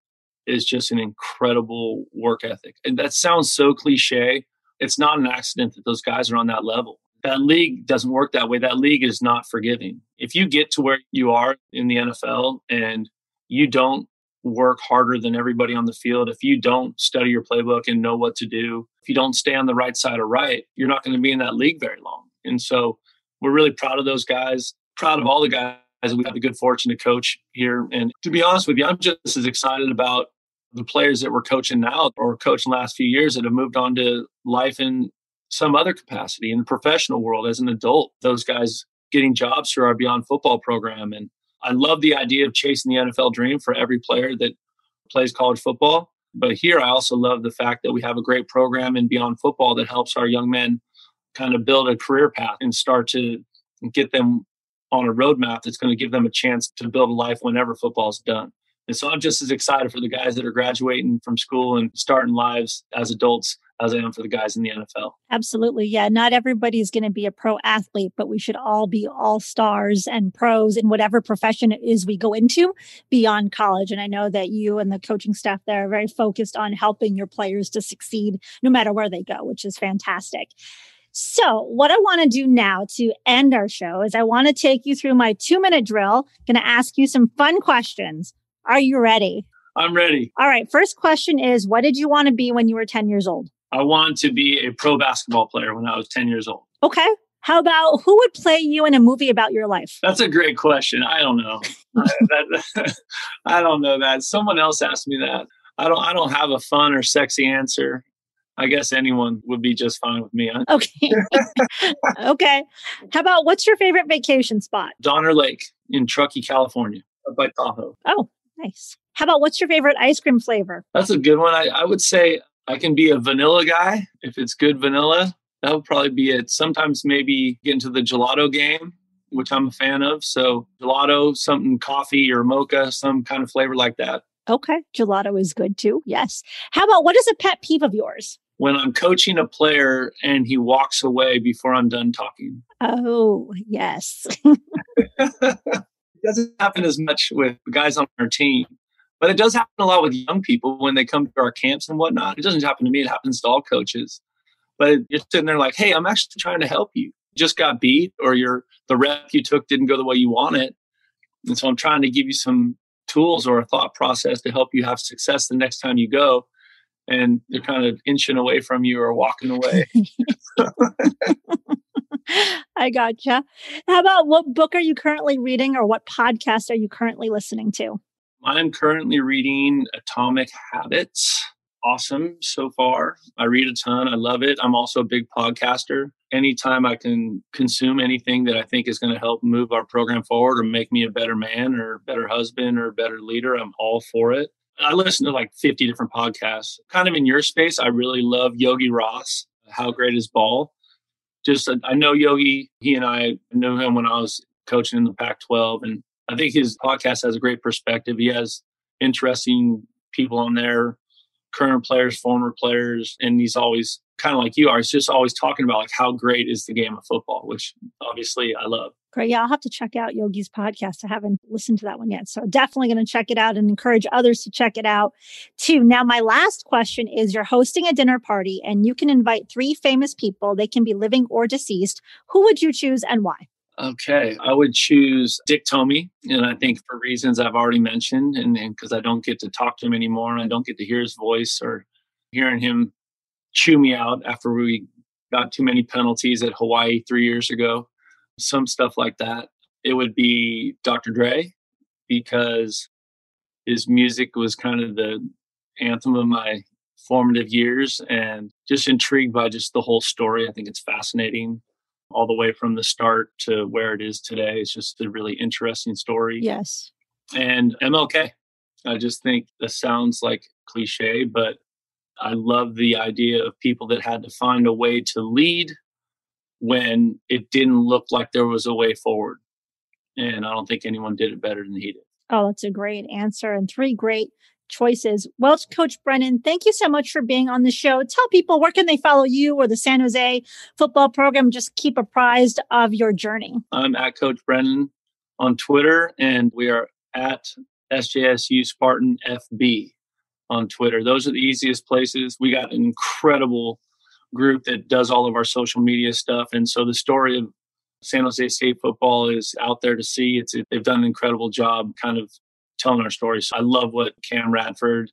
is 0.47 0.65
just 0.65 0.93
an 0.93 0.99
incredible 0.99 2.05
work 2.13 2.45
ethic. 2.45 2.77
And 2.85 2.99
that 2.99 3.13
sounds 3.13 3.53
so 3.53 3.73
cliche. 3.73 4.45
It's 4.81 4.99
not 4.99 5.19
an 5.19 5.27
accident 5.27 5.75
that 5.75 5.85
those 5.85 6.03
guys 6.03 6.31
are 6.31 6.37
on 6.37 6.47
that 6.49 6.65
level. 6.65 7.01
That 7.27 7.41
league 7.41 7.87
doesn't 7.87 8.13
work 8.13 8.31
that 8.33 8.49
way. 8.49 8.59
That 8.59 8.77
league 8.77 9.03
is 9.03 9.21
not 9.21 9.49
forgiving. 9.51 10.01
If 10.17 10.37
you 10.37 10.47
get 10.47 10.71
to 10.71 10.81
where 10.81 10.99
you 11.11 11.33
are 11.33 11.57
in 11.73 11.89
the 11.89 11.97
NFL 11.97 12.61
and 12.71 13.11
you 13.49 13.67
don't 13.67 14.09
work 14.45 14.79
harder 14.81 15.19
than 15.19 15.35
everybody 15.35 15.75
on 15.75 15.87
the 15.87 15.93
field, 15.93 16.29
if 16.29 16.45
you 16.45 16.61
don't 16.61 16.99
study 17.01 17.31
your 17.31 17.43
playbook 17.43 17.89
and 17.89 18.01
know 18.01 18.17
what 18.17 18.37
to 18.37 18.47
do, 18.47 18.87
if 19.03 19.09
you 19.09 19.15
don't 19.17 19.33
stay 19.33 19.57
on 19.57 19.67
the 19.67 19.75
right 19.75 19.97
side 19.97 20.21
of 20.21 20.29
right, 20.29 20.67
you're 20.77 20.87
not 20.87 21.03
going 21.03 21.17
to 21.17 21.21
be 21.21 21.33
in 21.33 21.41
that 21.41 21.57
league 21.57 21.81
very 21.81 22.01
long. 22.01 22.23
And 22.45 22.63
so 22.63 22.97
we're 23.41 23.51
really 23.51 23.73
proud 23.73 23.99
of 23.99 24.05
those 24.05 24.25
guys, 24.25 24.75
proud 24.97 25.19
of 25.19 25.27
all 25.27 25.43
the 25.43 25.49
guys 25.49 25.79
we 26.15 26.23
have 26.27 26.35
the 26.35 26.39
good 26.39 26.57
fortune 26.57 26.91
to 26.91 26.97
coach 26.97 27.41
here. 27.51 27.89
And 27.91 28.13
to 28.23 28.31
be 28.31 28.41
honest 28.41 28.69
with 28.69 28.79
you, 28.79 28.85
I'm 28.85 28.99
just 28.99 29.19
as 29.37 29.47
excited 29.47 29.91
about 29.91 30.27
the 30.73 30.85
players 30.85 31.23
that 31.23 31.33
we're 31.33 31.43
coaching 31.43 31.81
now 31.81 32.13
or 32.17 32.37
coaching 32.37 32.71
last 32.71 32.95
few 32.95 33.09
years 33.09 33.35
that 33.35 33.43
have 33.43 33.53
moved 33.53 33.77
on 33.77 33.97
to 33.97 34.29
life 34.45 34.79
in 34.79 35.11
some 35.49 35.75
other 35.77 35.93
capacity 35.93 36.51
in 36.51 36.59
the 36.59 36.65
professional 36.65 37.23
world 37.23 37.47
as 37.47 37.61
an 37.61 37.69
adult. 37.69 38.13
Those 38.23 38.45
guys 38.45 38.85
getting 39.13 39.35
jobs 39.35 39.71
through 39.71 39.85
our 39.85 39.95
Beyond 39.95 40.27
Football 40.27 40.59
program 40.59 41.13
and 41.13 41.31
I 41.63 41.73
love 41.73 42.01
the 42.01 42.15
idea 42.15 42.47
of 42.47 42.55
chasing 42.55 42.91
the 42.91 42.97
NFL 42.97 43.33
dream 43.33 43.59
for 43.59 43.75
every 43.75 43.99
player 43.99 44.37
that 44.37 44.53
plays 45.11 45.33
college 45.33 45.61
football. 45.61 46.13
But 46.33 46.53
here, 46.53 46.79
I 46.79 46.89
also 46.91 47.17
love 47.17 47.43
the 47.43 47.51
fact 47.51 47.81
that 47.83 47.93
we 47.93 48.03
have 48.03 48.17
a 48.17 48.23
great 48.23 48.47
program 48.47 48.97
in 48.97 49.09
Beyond 49.09 49.41
Football 49.41 49.75
that 49.77 49.89
helps 49.89 50.17
our 50.17 50.27
young 50.27 50.49
men 50.49 50.81
kind 51.35 51.55
of 51.55 51.65
build 51.65 51.89
a 51.89 51.97
career 51.97 52.31
path 52.31 52.57
and 52.61 52.75
start 52.75 53.09
to 53.09 53.43
get 53.93 54.13
them 54.13 54.47
on 54.93 55.09
a 55.09 55.13
roadmap 55.13 55.63
that's 55.63 55.77
going 55.77 55.91
to 55.91 56.03
give 56.03 56.13
them 56.13 56.27
a 56.27 56.31
chance 56.31 56.69
to 56.77 56.89
build 56.89 57.11
a 57.11 57.13
life 57.13 57.39
whenever 57.41 57.75
football 57.75 58.11
is 58.11 58.19
done. 58.19 58.53
And 58.87 58.97
so 58.97 59.11
I'm 59.11 59.21
just 59.21 59.43
as 59.43 59.51
excited 59.51 59.91
for 59.91 60.01
the 60.01 60.09
guys 60.09 60.37
that 60.37 60.45
are 60.45 60.53
graduating 60.53 61.21
from 61.25 61.37
school 61.37 61.77
and 61.77 61.91
starting 61.95 62.35
lives 62.35 62.85
as 62.95 63.11
adults 63.11 63.59
as 63.81 63.95
I 63.95 63.99
am 63.99 64.13
for 64.13 64.23
the 64.23 64.29
guys 64.29 64.57
in 64.57 64.63
the 64.63 64.71
NFL. 64.71 65.13
Absolutely. 65.31 65.87
Yeah. 65.87 66.09
Not 66.09 66.33
everybody's 66.33 66.91
going 66.91 67.05
to 67.05 67.11
be 67.11 67.27
a 67.27 67.33
pro 67.33 67.59
athlete, 67.63 68.13
but 68.17 68.29
we 68.29 68.39
should 68.39 68.57
all 68.57 68.87
be 68.87 69.07
all 69.07 69.39
stars 69.41 70.07
and 70.07 70.33
pros 70.33 70.77
in 70.77 70.89
whatever 70.89 71.21
profession 71.21 71.73
it 71.73 71.81
is 71.83 72.07
we 72.07 72.17
go 72.17 72.33
into 72.33 72.75
beyond 73.11 73.53
college. 73.53 73.91
And 73.91 74.01
I 74.01 74.07
know 74.07 74.31
that 74.31 74.49
you 74.49 74.79
and 74.79 74.91
the 74.91 74.99
coaching 74.99 75.35
staff 75.35 75.61
there 75.67 75.85
are 75.85 75.89
very 75.89 76.07
focused 76.07 76.57
on 76.57 76.73
helping 76.73 77.17
your 77.17 77.27
players 77.27 77.69
to 77.71 77.83
succeed 77.83 78.41
no 78.63 78.71
matter 78.71 78.93
where 78.93 79.11
they 79.11 79.23
go, 79.23 79.45
which 79.45 79.65
is 79.65 79.77
fantastic. 79.77 80.49
So, 81.19 81.63
what 81.63 81.91
I 81.91 81.97
want 81.97 82.23
to 82.23 82.29
do 82.29 82.47
now 82.47 82.87
to 82.97 83.11
end 83.25 83.55
our 83.55 83.71
show 83.71 84.03
is 84.03 84.15
I 84.15 84.23
want 84.23 84.49
to 84.49 84.53
take 84.53 84.83
you 84.85 84.95
through 84.95 85.15
my 85.15 85.35
two 85.39 85.59
minute 85.59 85.87
drill. 85.87 86.27
I'm 86.29 86.55
going 86.55 86.63
to 86.63 86.67
ask 86.67 86.99
you 86.99 87.07
some 87.07 87.31
fun 87.39 87.61
questions. 87.63 88.35
Are 88.67 88.81
you 88.81 88.99
ready? 88.99 89.47
I'm 89.77 89.95
ready. 89.95 90.33
All 90.39 90.47
right. 90.47 90.71
First 90.71 90.97
question 90.97 91.39
is 91.39 91.67
What 91.67 91.83
did 91.83 91.97
you 91.97 92.09
want 92.09 92.29
to 92.29 92.35
be 92.35 92.53
when 92.53 92.69
you 92.69 92.75
were 92.75 92.85
10 92.85 93.09
years 93.09 93.27
old? 93.27 93.49
I 93.73 93.83
wanted 93.83 94.17
to 94.19 94.33
be 94.33 94.65
a 94.67 94.73
pro 94.73 94.99
basketball 94.99 95.49
player 95.49 95.75
when 95.75 95.87
I 95.87 95.97
was 95.97 96.09
10 96.09 96.29
years 96.29 96.49
old. 96.49 96.63
Okay. 96.83 97.09
How 97.41 97.59
about 97.59 98.03
who 98.05 98.17
would 98.17 98.35
play 98.35 98.59
you 98.59 98.87
in 98.87 98.95
a 98.95 99.01
movie 99.01 99.31
about 99.31 99.53
your 99.53 99.67
life? 99.69 99.99
That's 100.03 100.21
a 100.21 100.29
great 100.29 100.57
question. 100.57 101.03
I 101.03 101.21
don't 101.21 101.37
know. 101.37 101.61
I 103.47 103.63
don't 103.63 103.81
know 103.81 103.99
that. 104.01 104.23
Someone 104.23 104.59
else 104.59 104.83
asked 104.83 105.07
me 105.07 105.19
that. 105.19 105.47
I 105.79 105.89
don't 105.89 106.03
I 106.03 106.13
don't 106.13 106.33
have 106.33 106.51
a 106.51 106.59
fun 106.59 106.95
or 106.95 107.03
sexy 107.03 107.47
answer. 107.47 108.03
I 108.59 108.67
guess 108.67 108.93
anyone 108.93 109.43
would 109.45 109.61
be 109.61 109.75
just 109.75 109.99
fine 109.99 110.23
with 110.23 110.33
me. 110.33 110.51
Huh? 110.53 110.65
Okay. 110.71 111.95
okay. 112.25 112.65
How 113.13 113.21
about 113.21 113.45
what's 113.45 113.67
your 113.67 113.77
favorite 113.77 114.09
vacation 114.09 114.61
spot? 114.61 114.93
Donner 115.01 115.35
Lake 115.35 115.67
in 115.91 116.07
Truckee, 116.07 116.43
California, 116.43 117.03
by 117.37 117.49
Tahoe. 117.49 117.97
Oh, 118.07 118.31
nice. 118.59 118.97
How 119.13 119.25
about 119.25 119.41
what's 119.41 119.61
your 119.61 119.69
favorite 119.69 119.97
ice 120.01 120.21
cream 120.21 120.41
flavor? 120.41 120.85
That's 120.95 121.11
a 121.11 121.19
good 121.19 121.37
one. 121.37 121.55
I, 121.55 121.69
I 121.69 121.85
would 121.85 122.01
say 122.01 122.41
I 122.69 122.79
can 122.79 122.95
be 122.95 123.11
a 123.11 123.19
vanilla 123.19 123.65
guy 123.65 124.09
if 124.23 124.39
it's 124.39 124.55
good 124.55 124.81
vanilla. 124.81 125.35
That 125.63 125.75
would 125.75 125.85
probably 125.85 126.11
be 126.11 126.31
it. 126.31 126.51
Sometimes 126.51 127.05
maybe 127.05 127.59
get 127.65 127.75
into 127.75 127.91
the 127.91 128.01
gelato 128.01 128.53
game, 128.53 128.93
which 129.31 129.53
I'm 129.53 129.69
a 129.69 129.73
fan 129.73 130.03
of. 130.03 130.25
So 130.25 130.67
gelato, 130.81 131.37
something 131.37 131.79
coffee 131.79 132.33
or 132.33 132.45
mocha, 132.45 132.93
some 132.93 133.25
kind 133.25 133.43
of 133.43 133.51
flavor 133.51 133.75
like 133.75 133.97
that. 133.97 134.23
Okay. 134.49 134.83
Gelato 134.97 135.41
is 135.41 135.53
good 135.53 135.77
too. 135.77 136.03
Yes. 136.07 136.43
How 136.73 136.85
about 136.85 137.05
what 137.05 137.17
is 137.17 137.27
a 137.29 137.35
pet 137.35 137.63
peeve 137.63 137.83
of 137.83 137.95
yours? 137.95 138.39
When 138.59 138.77
I'm 138.77 138.93
coaching 138.93 139.39
a 139.39 139.47
player 139.47 140.13
and 140.23 140.47
he 140.47 140.57
walks 140.57 141.03
away 141.03 141.39
before 141.39 141.75
I'm 141.75 141.89
done 141.89 142.13
talking. 142.13 142.63
Oh, 142.81 143.53
yes. 143.69 144.27
it 145.19 145.85
doesn't 146.25 146.55
happen 146.59 146.85
as 146.85 146.99
much 146.99 147.31
with 147.33 147.57
guys 147.71 147.97
on 147.97 148.07
our 148.19 148.29
team. 148.29 148.67
But 149.21 149.31
it 149.31 149.37
does 149.37 149.55
happen 149.55 149.73
a 149.79 149.87
lot 149.87 150.03
with 150.03 150.13
young 150.13 150.43
people 150.43 150.79
when 150.79 150.95
they 150.95 151.05
come 151.05 151.27
to 151.27 151.33
our 151.39 151.53
camps 151.53 151.89
and 151.89 151.99
whatnot. 151.99 152.39
It 152.39 152.43
doesn't 152.43 152.63
happen 152.63 152.85
to 152.85 152.91
me, 152.91 153.01
it 153.01 153.09
happens 153.09 153.41
to 153.41 153.49
all 153.49 153.63
coaches. 153.63 154.21
But 154.79 154.99
you're 155.09 155.23
sitting 155.31 155.47
there 155.47 155.59
like, 155.59 155.75
hey, 155.75 155.93
I'm 155.93 156.07
actually 156.07 156.39
trying 156.39 156.61
to 156.61 156.67
help 156.67 156.91
you. 156.95 157.05
you 157.05 157.13
just 157.37 157.57
got 157.57 157.81
beat 157.81 158.13
or 158.21 158.35
your 158.35 158.65
the 158.89 158.97
rep 158.97 159.29
you 159.33 159.43
took 159.43 159.69
didn't 159.69 159.87
go 159.87 159.97
the 159.97 160.05
way 160.05 160.17
you 160.17 160.31
wanted. 160.31 160.75
And 161.47 161.57
so 161.57 161.69
I'm 161.69 161.77
trying 161.77 162.03
to 162.03 162.11
give 162.11 162.27
you 162.27 162.33
some 162.33 162.77
tools 163.07 163.47
or 163.47 163.59
a 163.59 163.67
thought 163.67 163.95
process 163.95 164.43
to 164.43 164.51
help 164.51 164.71
you 164.73 164.85
have 164.85 164.99
success 165.01 165.49
the 165.49 165.57
next 165.57 165.79
time 165.79 165.97
you 165.97 166.09
go. 166.09 166.47
And 167.09 167.41
they're 167.49 167.61
kind 167.61 167.87
of 167.87 168.01
inching 168.05 168.37
away 168.37 168.61
from 168.61 168.85
you 168.85 169.01
or 169.01 169.15
walking 169.15 169.51
away. 169.51 169.87
I 172.77 172.91
gotcha. 172.91 173.45
How 173.87 174.01
about 174.01 174.27
what 174.27 174.53
book 174.53 174.75
are 174.75 174.81
you 174.81 174.97
currently 174.97 175.39
reading 175.39 175.77
or 175.77 175.87
what 175.87 176.05
podcast 176.07 176.69
are 176.71 176.75
you 176.75 176.89
currently 176.89 177.31
listening 177.31 177.71
to? 177.73 178.01
I'm 178.47 178.71
currently 178.71 179.19
reading 179.19 179.87
Atomic 179.93 180.49
Habits. 180.73 181.45
Awesome 181.83 182.37
so 182.41 182.71
far. 182.71 183.17
I 183.37 183.45
read 183.45 183.67
a 183.67 183.75
ton. 183.75 184.07
I 184.07 184.15
love 184.15 184.45
it. 184.45 184.57
I'm 184.63 184.75
also 184.77 185.01
a 185.01 185.05
big 185.05 185.27
podcaster. 185.37 186.13
Anytime 186.33 186.87
I 186.87 186.95
can 186.95 187.43
consume 187.53 187.99
anything 187.99 188.45
that 188.45 188.57
I 188.57 188.63
think 188.63 188.87
is 188.87 189.01
going 189.01 189.13
to 189.13 189.19
help 189.19 189.43
move 189.43 189.73
our 189.73 189.85
program 189.85 190.23
forward 190.23 190.61
or 190.61 190.63
make 190.63 190.93
me 190.93 191.05
a 191.05 191.11
better 191.11 191.35
man 191.35 191.75
or 191.75 191.99
better 192.07 192.29
husband 192.29 192.79
or 192.79 192.93
better 192.93 193.21
leader, 193.21 193.55
I'm 193.57 193.73
all 193.81 194.01
for 194.13 194.33
it. 194.33 194.51
I 194.79 194.93
listen 194.93 195.27
to 195.27 195.33
like 195.33 195.51
50 195.55 195.85
different 195.85 196.13
podcasts. 196.13 196.79
Kind 196.89 197.09
of 197.09 197.15
in 197.15 197.27
your 197.27 197.43
space, 197.43 197.81
I 197.81 197.89
really 197.89 198.23
love 198.23 198.53
Yogi 198.55 198.91
Roth, 198.91 199.45
How 199.69 199.91
great 199.91 200.15
is 200.15 200.29
ball? 200.29 200.73
just 201.45 201.69
I 201.83 201.95
know 201.95 202.13
Yogi. 202.13 202.71
He 202.79 202.95
and 202.95 203.05
I 203.05 203.39
knew 203.53 203.77
him 203.79 203.97
when 203.97 204.07
I 204.07 204.21
was 204.21 204.41
coaching 204.67 204.99
in 204.99 205.05
the 205.05 205.15
Pac-12, 205.15 205.81
and 205.83 206.03
I 206.29 206.37
think 206.37 206.55
his 206.55 206.77
podcast 206.79 207.25
has 207.25 207.37
a 207.37 207.41
great 207.41 207.63
perspective. 207.63 208.17
He 208.19 208.27
has 208.29 208.63
interesting 209.01 209.87
people 210.13 210.39
on 210.39 210.55
there, 210.55 210.97
current 211.55 211.85
players, 211.85 212.19
former 212.19 212.55
players, 212.59 213.17
and 213.21 213.41
he's 213.41 213.57
always 213.57 214.01
kind 214.19 214.35
of 214.35 214.43
like 214.43 214.57
you 214.57 214.69
are. 214.69 214.79
He's 214.79 214.91
just 214.91 215.11
always 215.11 215.35
talking 215.35 215.65
about 215.65 215.79
like 215.79 215.91
how 215.97 216.13
great 216.13 216.49
is 216.49 216.67
the 216.67 216.75
game 216.75 216.97
of 216.97 217.05
football, 217.07 217.43
which 217.45 217.75
obviously 218.01 218.55
I 218.55 218.67
love. 218.67 218.93
Great. 219.13 219.31
Yeah, 219.31 219.43
I'll 219.43 219.49
have 219.49 219.61
to 219.61 219.71
check 219.71 219.97
out 219.97 220.15
Yogi's 220.15 220.49
podcast. 220.49 221.05
I 221.05 221.09
haven't 221.09 221.41
listened 221.49 221.79
to 221.79 221.87
that 221.87 221.99
one 221.99 222.11
yet. 222.11 222.29
So 222.29 222.45
definitely 222.47 222.93
going 222.93 223.05
to 223.05 223.11
check 223.11 223.31
it 223.31 223.39
out 223.39 223.57
and 223.57 223.71
encourage 223.71 224.07
others 224.13 224.43
to 224.43 224.51
check 224.51 224.77
it 224.77 224.85
out 224.85 225.15
too. 225.57 225.83
Now, 225.83 226.05
my 226.05 226.21
last 226.21 226.65
question 226.65 227.09
is 227.09 227.33
you're 227.33 227.45
hosting 227.45 227.87
a 227.87 227.95
dinner 227.95 228.19
party 228.19 228.61
and 228.63 228.85
you 228.85 228.95
can 228.95 229.09
invite 229.09 229.49
three 229.51 229.73
famous 229.73 230.15
people. 230.15 230.55
They 230.55 230.67
can 230.67 230.85
be 230.85 230.93
living 230.93 231.27
or 231.31 231.47
deceased. 231.47 232.03
Who 232.29 232.43
would 232.43 232.61
you 232.61 232.73
choose 232.73 233.03
and 233.09 233.25
why? 233.25 233.49
Okay, 233.79 234.39
I 234.41 234.55
would 234.55 234.73
choose 234.73 235.39
Dick 235.47 235.65
Tomey, 235.71 236.09
and 236.31 236.47
I 236.47 236.55
think 236.55 236.81
for 236.87 236.99
reasons 236.99 237.39
I've 237.39 237.55
already 237.55 237.79
mentioned, 237.79 238.37
and 238.37 238.55
because 238.55 238.91
I 238.91 239.01
don't 239.01 239.23
get 239.23 239.39
to 239.41 239.51
talk 239.51 239.77
to 239.79 239.87
him 239.87 239.93
anymore, 239.93 240.33
and 240.33 240.43
I 240.43 240.47
don't 240.47 240.65
get 240.65 240.79
to 240.79 240.85
hear 240.85 241.01
his 241.01 241.15
voice 241.15 241.61
or 241.63 241.85
hearing 242.31 242.59
him 242.59 242.93
chew 243.53 243.79
me 243.79 243.95
out 243.95 244.23
after 244.25 244.53
we 244.53 244.87
got 245.31 245.53
too 245.53 245.63
many 245.63 245.83
penalties 245.83 246.43
at 246.43 246.55
Hawaii 246.55 247.03
three 247.03 247.25
years 247.25 247.51
ago, 247.51 247.89
some 248.39 248.67
stuff 248.67 248.95
like 248.97 249.19
that. 249.19 249.49
It 249.85 249.93
would 249.93 250.15
be 250.15 250.77
Dr. 250.83 251.11
Dre 251.11 251.53
because 252.09 252.89
his 253.67 253.89
music 253.89 254.37
was 254.37 254.55
kind 254.55 254.83
of 254.83 254.97
the 254.97 255.27
anthem 255.81 256.15
of 256.15 256.27
my 256.27 256.63
formative 256.97 257.49
years 257.49 258.01
and 258.09 258.51
just 258.67 258.89
intrigued 258.89 259.35
by 259.35 259.51
just 259.51 259.75
the 259.75 259.83
whole 259.83 260.01
story. 260.01 260.49
I 260.49 260.53
think 260.53 260.67
it's 260.67 260.81
fascinating 260.81 261.61
all 262.11 262.27
the 262.27 262.35
way 262.35 262.53
from 262.53 262.75
the 262.75 262.85
start 262.85 263.31
to 263.39 263.67
where 263.67 263.95
it 263.95 264.01
is 264.01 264.21
today. 264.21 264.61
It's 264.61 264.73
just 264.73 265.01
a 265.01 265.11
really 265.11 265.35
interesting 265.35 265.95
story. 265.95 266.41
Yes. 266.43 266.93
And 267.35 267.77
MLK. 267.83 268.31
I 268.87 268.99
just 268.99 269.23
think 269.23 269.49
that 269.59 269.73
sounds 269.73 270.21
like 270.23 270.45
cliche, 270.67 271.25
but 271.25 271.57
I 272.21 272.35
love 272.35 272.77
the 272.77 272.97
idea 272.97 273.45
of 273.45 273.59
people 273.61 273.89
that 273.89 274.01
had 274.01 274.23
to 274.23 274.31
find 274.31 274.67
a 274.67 274.73
way 274.73 275.01
to 275.13 275.21
lead 275.21 275.73
when 276.61 277.19
it 277.29 277.51
didn't 277.51 277.81
look 277.81 278.07
like 278.11 278.33
there 278.33 278.47
was 278.47 278.67
a 278.67 278.75
way 278.75 278.95
forward. 278.95 279.39
And 280.17 280.47
I 280.47 280.51
don't 280.51 280.67
think 280.67 280.87
anyone 280.87 281.17
did 281.17 281.33
it 281.33 281.41
better 281.41 281.65
than 281.65 281.75
he 281.75 281.93
did. 281.93 282.03
Oh, 282.31 282.47
that's 282.47 282.65
a 282.65 282.71
great 282.71 283.07
answer 283.11 283.53
and 283.53 283.69
three 283.69 283.95
great 283.95 284.29
choices. 284.69 285.29
Well, 285.39 285.57
Coach 285.71 286.03
Brennan, 286.05 286.41
thank 286.41 286.65
you 286.65 286.73
so 286.73 286.89
much 286.89 287.11
for 287.11 287.23
being 287.23 287.49
on 287.49 287.63
the 287.63 287.71
show. 287.71 288.03
Tell 288.03 288.29
people 288.29 288.61
where 288.61 288.73
can 288.73 288.87
they 288.87 288.97
follow 288.97 289.25
you 289.25 289.57
or 289.57 289.67
the 289.67 289.77
San 289.77 290.01
Jose 290.01 290.43
football 290.77 291.09
program. 291.09 291.51
Just 291.51 291.75
keep 291.77 291.99
apprised 291.99 292.61
of 292.71 292.95
your 292.95 293.13
journey. 293.13 293.55
I'm 293.73 293.97
at 293.97 294.19
Coach 294.19 294.41
Brennan 294.47 294.91
on 295.39 295.57
Twitter, 295.57 296.13
and 296.19 296.51
we 296.55 296.69
are 296.71 296.89
at 297.15 297.47
SJSU 297.93 298.65
Spartan 298.65 299.19
FB 299.27 299.93
on 300.51 300.69
Twitter. 300.69 301.03
Those 301.03 301.27
are 301.27 301.33
the 301.33 301.39
easiest 301.39 301.87
places. 301.87 302.37
We 302.39 302.53
got 302.53 302.73
an 302.73 302.85
incredible 302.85 303.81
group 304.35 304.65
that 304.65 304.89
does 304.89 305.11
all 305.11 305.27
of 305.27 305.35
our 305.35 305.45
social 305.45 305.81
media 305.81 306.13
stuff, 306.13 306.49
and 306.53 306.69
so 306.69 306.85
the 306.85 306.95
story 306.95 307.39
of 307.39 307.49
San 308.03 308.25
Jose 308.25 308.49
State 308.49 308.79
football 308.81 309.29
is 309.29 309.55
out 309.61 309.81
there 309.81 309.97
to 309.97 310.03
see. 310.03 310.39
It's 310.39 310.55
they've 310.71 310.83
done 310.83 311.01
an 311.01 311.05
incredible 311.05 311.49
job, 311.49 311.95
kind 312.01 312.19
of 312.19 312.31
telling 312.79 313.03
our 313.03 313.11
story. 313.11 313.43
So 313.43 313.57
I 313.57 313.61
love 313.61 313.93
what 313.93 314.15
Cam 314.23 314.51
Radford 314.51 315.11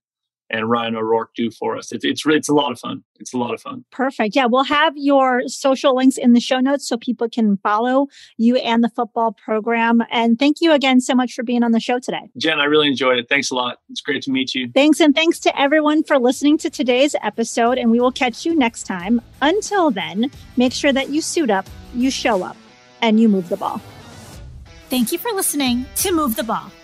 and 0.50 0.70
Ryan 0.70 0.96
O'Rourke 0.96 1.34
do 1.36 1.50
for 1.52 1.76
us. 1.78 1.92
It's, 1.92 2.06
it's 2.06 2.24
it's 2.26 2.50
a 2.50 2.54
lot 2.54 2.72
of 2.72 2.80
fun. 2.80 3.04
It's 3.20 3.34
a 3.34 3.38
lot 3.38 3.54
of 3.54 3.62
fun. 3.62 3.86
Perfect. 3.92 4.36
Yeah, 4.36 4.46
we'll 4.46 4.66
have 4.66 4.94
your 4.96 5.48
social 5.48 5.96
links 5.96 6.18
in 6.18 6.34
the 6.34 6.40
show 6.40 6.60
notes 6.60 6.88
so 6.88 6.98
people 6.98 7.28
can 7.28 7.58
follow 7.58 8.08
you 8.38 8.58
and 8.58 8.84
the 8.84 8.90
football 8.90 9.34
program. 9.34 10.04
And 10.12 10.38
thank 10.38 10.62
you 10.62 10.72
again 10.72 11.02
so 11.02 11.16
much 11.16 11.34
for 11.34 11.44
being 11.44 11.64
on 11.64 11.72
the 11.72 11.80
show 11.80 11.98
today. 11.98 12.30
Jen, 12.38 12.60
I 12.60 12.66
really 12.66 12.88
enjoyed 12.88 13.18
it. 13.18 13.28
Thanks 13.30 13.50
a 13.50 13.56
lot. 13.56 13.80
It's 13.90 14.02
great 14.02 14.22
to 14.24 14.32
meet 14.32 14.54
you. 14.54 14.70
Thanks. 14.74 15.00
And 15.00 15.16
thanks 15.16 15.40
to 15.40 15.60
everyone 15.60 16.04
for 16.04 16.20
listening 16.20 16.58
to 16.60 16.70
today's 16.70 17.16
episode. 17.24 17.78
And 17.78 17.90
we 17.90 18.00
will 18.00 18.12
catch 18.12 18.46
you 18.46 18.56
next 18.56 18.84
time. 18.84 19.22
Until 19.42 19.90
then, 19.90 20.30
make 20.56 20.74
sure 20.74 20.94
that 20.94 21.10
you 21.10 21.22
suit 21.22 21.50
up, 21.50 21.68
you 21.96 22.12
show 22.12 22.44
up, 22.44 22.58
and 23.02 23.20
you 23.20 23.28
move 23.28 23.50
the 23.50 23.58
ball. 23.58 23.82
Thank 24.90 25.12
you 25.12 25.18
for 25.18 25.32
listening 25.32 25.88
to 25.96 26.12
Move 26.12 26.36
the 26.36 26.44
Ball. 26.44 26.72